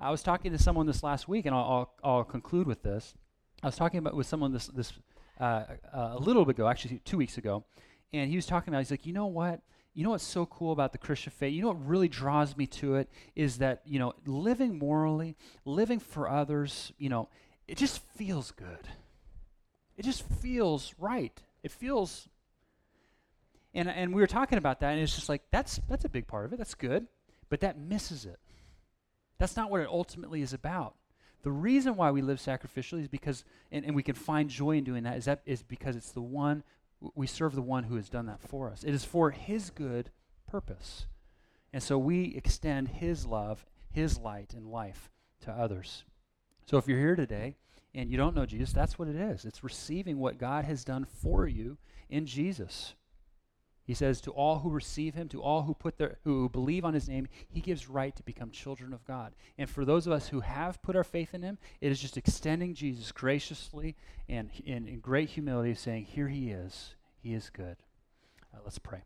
I 0.00 0.10
was 0.10 0.22
talking 0.22 0.50
to 0.52 0.58
someone 0.58 0.86
this 0.86 1.02
last 1.02 1.28
week, 1.28 1.46
and 1.46 1.54
I'll, 1.54 1.94
I'll, 2.02 2.16
I'll 2.16 2.24
conclude 2.24 2.66
with 2.66 2.82
this. 2.82 3.14
I 3.62 3.66
was 3.66 3.76
talking 3.76 3.98
about 3.98 4.16
with 4.16 4.26
someone 4.26 4.52
this, 4.52 4.66
this 4.66 4.92
uh, 5.38 5.64
uh, 5.94 6.14
a 6.14 6.18
little 6.18 6.44
bit 6.44 6.56
ago, 6.56 6.66
actually 6.66 7.00
two 7.04 7.16
weeks 7.16 7.38
ago, 7.38 7.64
and 8.12 8.28
he 8.28 8.36
was 8.36 8.46
talking 8.46 8.72
about, 8.72 8.80
he's 8.80 8.90
like, 8.90 9.06
you 9.06 9.12
know 9.12 9.26
what? 9.26 9.60
You 9.94 10.04
know 10.04 10.10
what's 10.10 10.24
so 10.24 10.46
cool 10.46 10.72
about 10.72 10.92
the 10.92 10.98
Christian 10.98 11.32
faith? 11.36 11.52
You 11.52 11.62
know 11.62 11.68
what 11.68 11.86
really 11.86 12.08
draws 12.08 12.56
me 12.56 12.66
to 12.68 12.96
it 12.96 13.10
is 13.36 13.58
that, 13.58 13.82
you 13.84 13.98
know, 13.98 14.14
living 14.24 14.78
morally, 14.78 15.36
living 15.64 15.98
for 15.98 16.28
others, 16.28 16.92
you 16.98 17.08
know, 17.08 17.28
it 17.68 17.76
just 17.76 18.00
feels 18.16 18.50
good. 18.52 18.88
It 19.96 20.04
just 20.04 20.22
feels 20.40 20.94
right. 20.98 21.38
It 21.62 21.70
feels 21.70 22.28
and 23.74 23.88
and 23.88 24.14
we 24.14 24.20
were 24.20 24.26
talking 24.26 24.58
about 24.58 24.80
that 24.80 24.92
and 24.92 25.00
it's 25.00 25.14
just 25.14 25.28
like 25.28 25.42
that's 25.50 25.80
that's 25.88 26.04
a 26.04 26.08
big 26.08 26.26
part 26.26 26.46
of 26.46 26.52
it. 26.52 26.56
That's 26.56 26.74
good, 26.74 27.06
but 27.50 27.60
that 27.60 27.78
misses 27.78 28.24
it. 28.24 28.40
That's 29.38 29.56
not 29.56 29.70
what 29.70 29.80
it 29.80 29.88
ultimately 29.88 30.40
is 30.40 30.52
about. 30.52 30.94
The 31.42 31.50
reason 31.50 31.96
why 31.96 32.12
we 32.12 32.22
live 32.22 32.38
sacrificially 32.38 33.02
is 33.02 33.08
because 33.08 33.44
and, 33.70 33.84
and 33.84 33.94
we 33.94 34.02
can 34.02 34.14
find 34.14 34.48
joy 34.48 34.76
in 34.76 34.84
doing 34.84 35.02
that 35.02 35.18
is 35.18 35.26
that 35.26 35.42
is 35.44 35.62
because 35.62 35.96
it's 35.96 36.12
the 36.12 36.22
one 36.22 36.62
we 37.14 37.26
serve 37.26 37.54
the 37.54 37.62
one 37.62 37.84
who 37.84 37.96
has 37.96 38.08
done 38.08 38.26
that 38.26 38.40
for 38.40 38.70
us. 38.70 38.84
It 38.84 38.94
is 38.94 39.04
for 39.04 39.30
his 39.30 39.70
good 39.70 40.10
purpose. 40.46 41.06
And 41.72 41.82
so 41.82 41.98
we 41.98 42.34
extend 42.36 42.88
his 42.88 43.26
love, 43.26 43.64
his 43.90 44.18
light 44.18 44.52
and 44.54 44.66
life 44.66 45.10
to 45.40 45.50
others. 45.50 46.04
So 46.66 46.76
if 46.76 46.86
you're 46.86 46.98
here 46.98 47.16
today 47.16 47.56
and 47.94 48.10
you 48.10 48.16
don't 48.16 48.36
know 48.36 48.46
Jesus, 48.46 48.72
that's 48.72 48.98
what 48.98 49.08
it 49.08 49.16
is. 49.16 49.44
It's 49.44 49.64
receiving 49.64 50.18
what 50.18 50.38
God 50.38 50.64
has 50.64 50.84
done 50.84 51.04
for 51.04 51.46
you 51.46 51.78
in 52.08 52.26
Jesus. 52.26 52.94
He 53.84 53.94
says, 53.94 54.20
To 54.20 54.30
all 54.30 54.60
who 54.60 54.70
receive 54.70 55.14
him, 55.14 55.28
to 55.28 55.42
all 55.42 55.62
who 55.62 55.74
put 55.74 55.98
their 55.98 56.18
who 56.24 56.48
believe 56.48 56.84
on 56.84 56.94
his 56.94 57.08
name, 57.08 57.28
he 57.48 57.60
gives 57.60 57.88
right 57.88 58.14
to 58.14 58.22
become 58.22 58.50
children 58.50 58.92
of 58.92 59.04
God. 59.04 59.34
And 59.58 59.68
for 59.68 59.84
those 59.84 60.06
of 60.06 60.12
us 60.12 60.28
who 60.28 60.40
have 60.40 60.82
put 60.82 60.96
our 60.96 61.04
faith 61.04 61.34
in 61.34 61.42
him, 61.42 61.58
it 61.80 61.90
is 61.90 62.00
just 62.00 62.16
extending 62.16 62.74
Jesus 62.74 63.10
graciously 63.12 63.96
and 64.28 64.50
in, 64.64 65.00
great 65.00 65.30
humility, 65.30 65.74
saying, 65.74 66.04
Here 66.04 66.28
he 66.28 66.50
is. 66.50 66.94
He 67.22 67.34
is 67.34 67.50
good. 67.50 67.76
Uh, 68.54 68.58
let's 68.64 68.78
pray. 68.78 69.02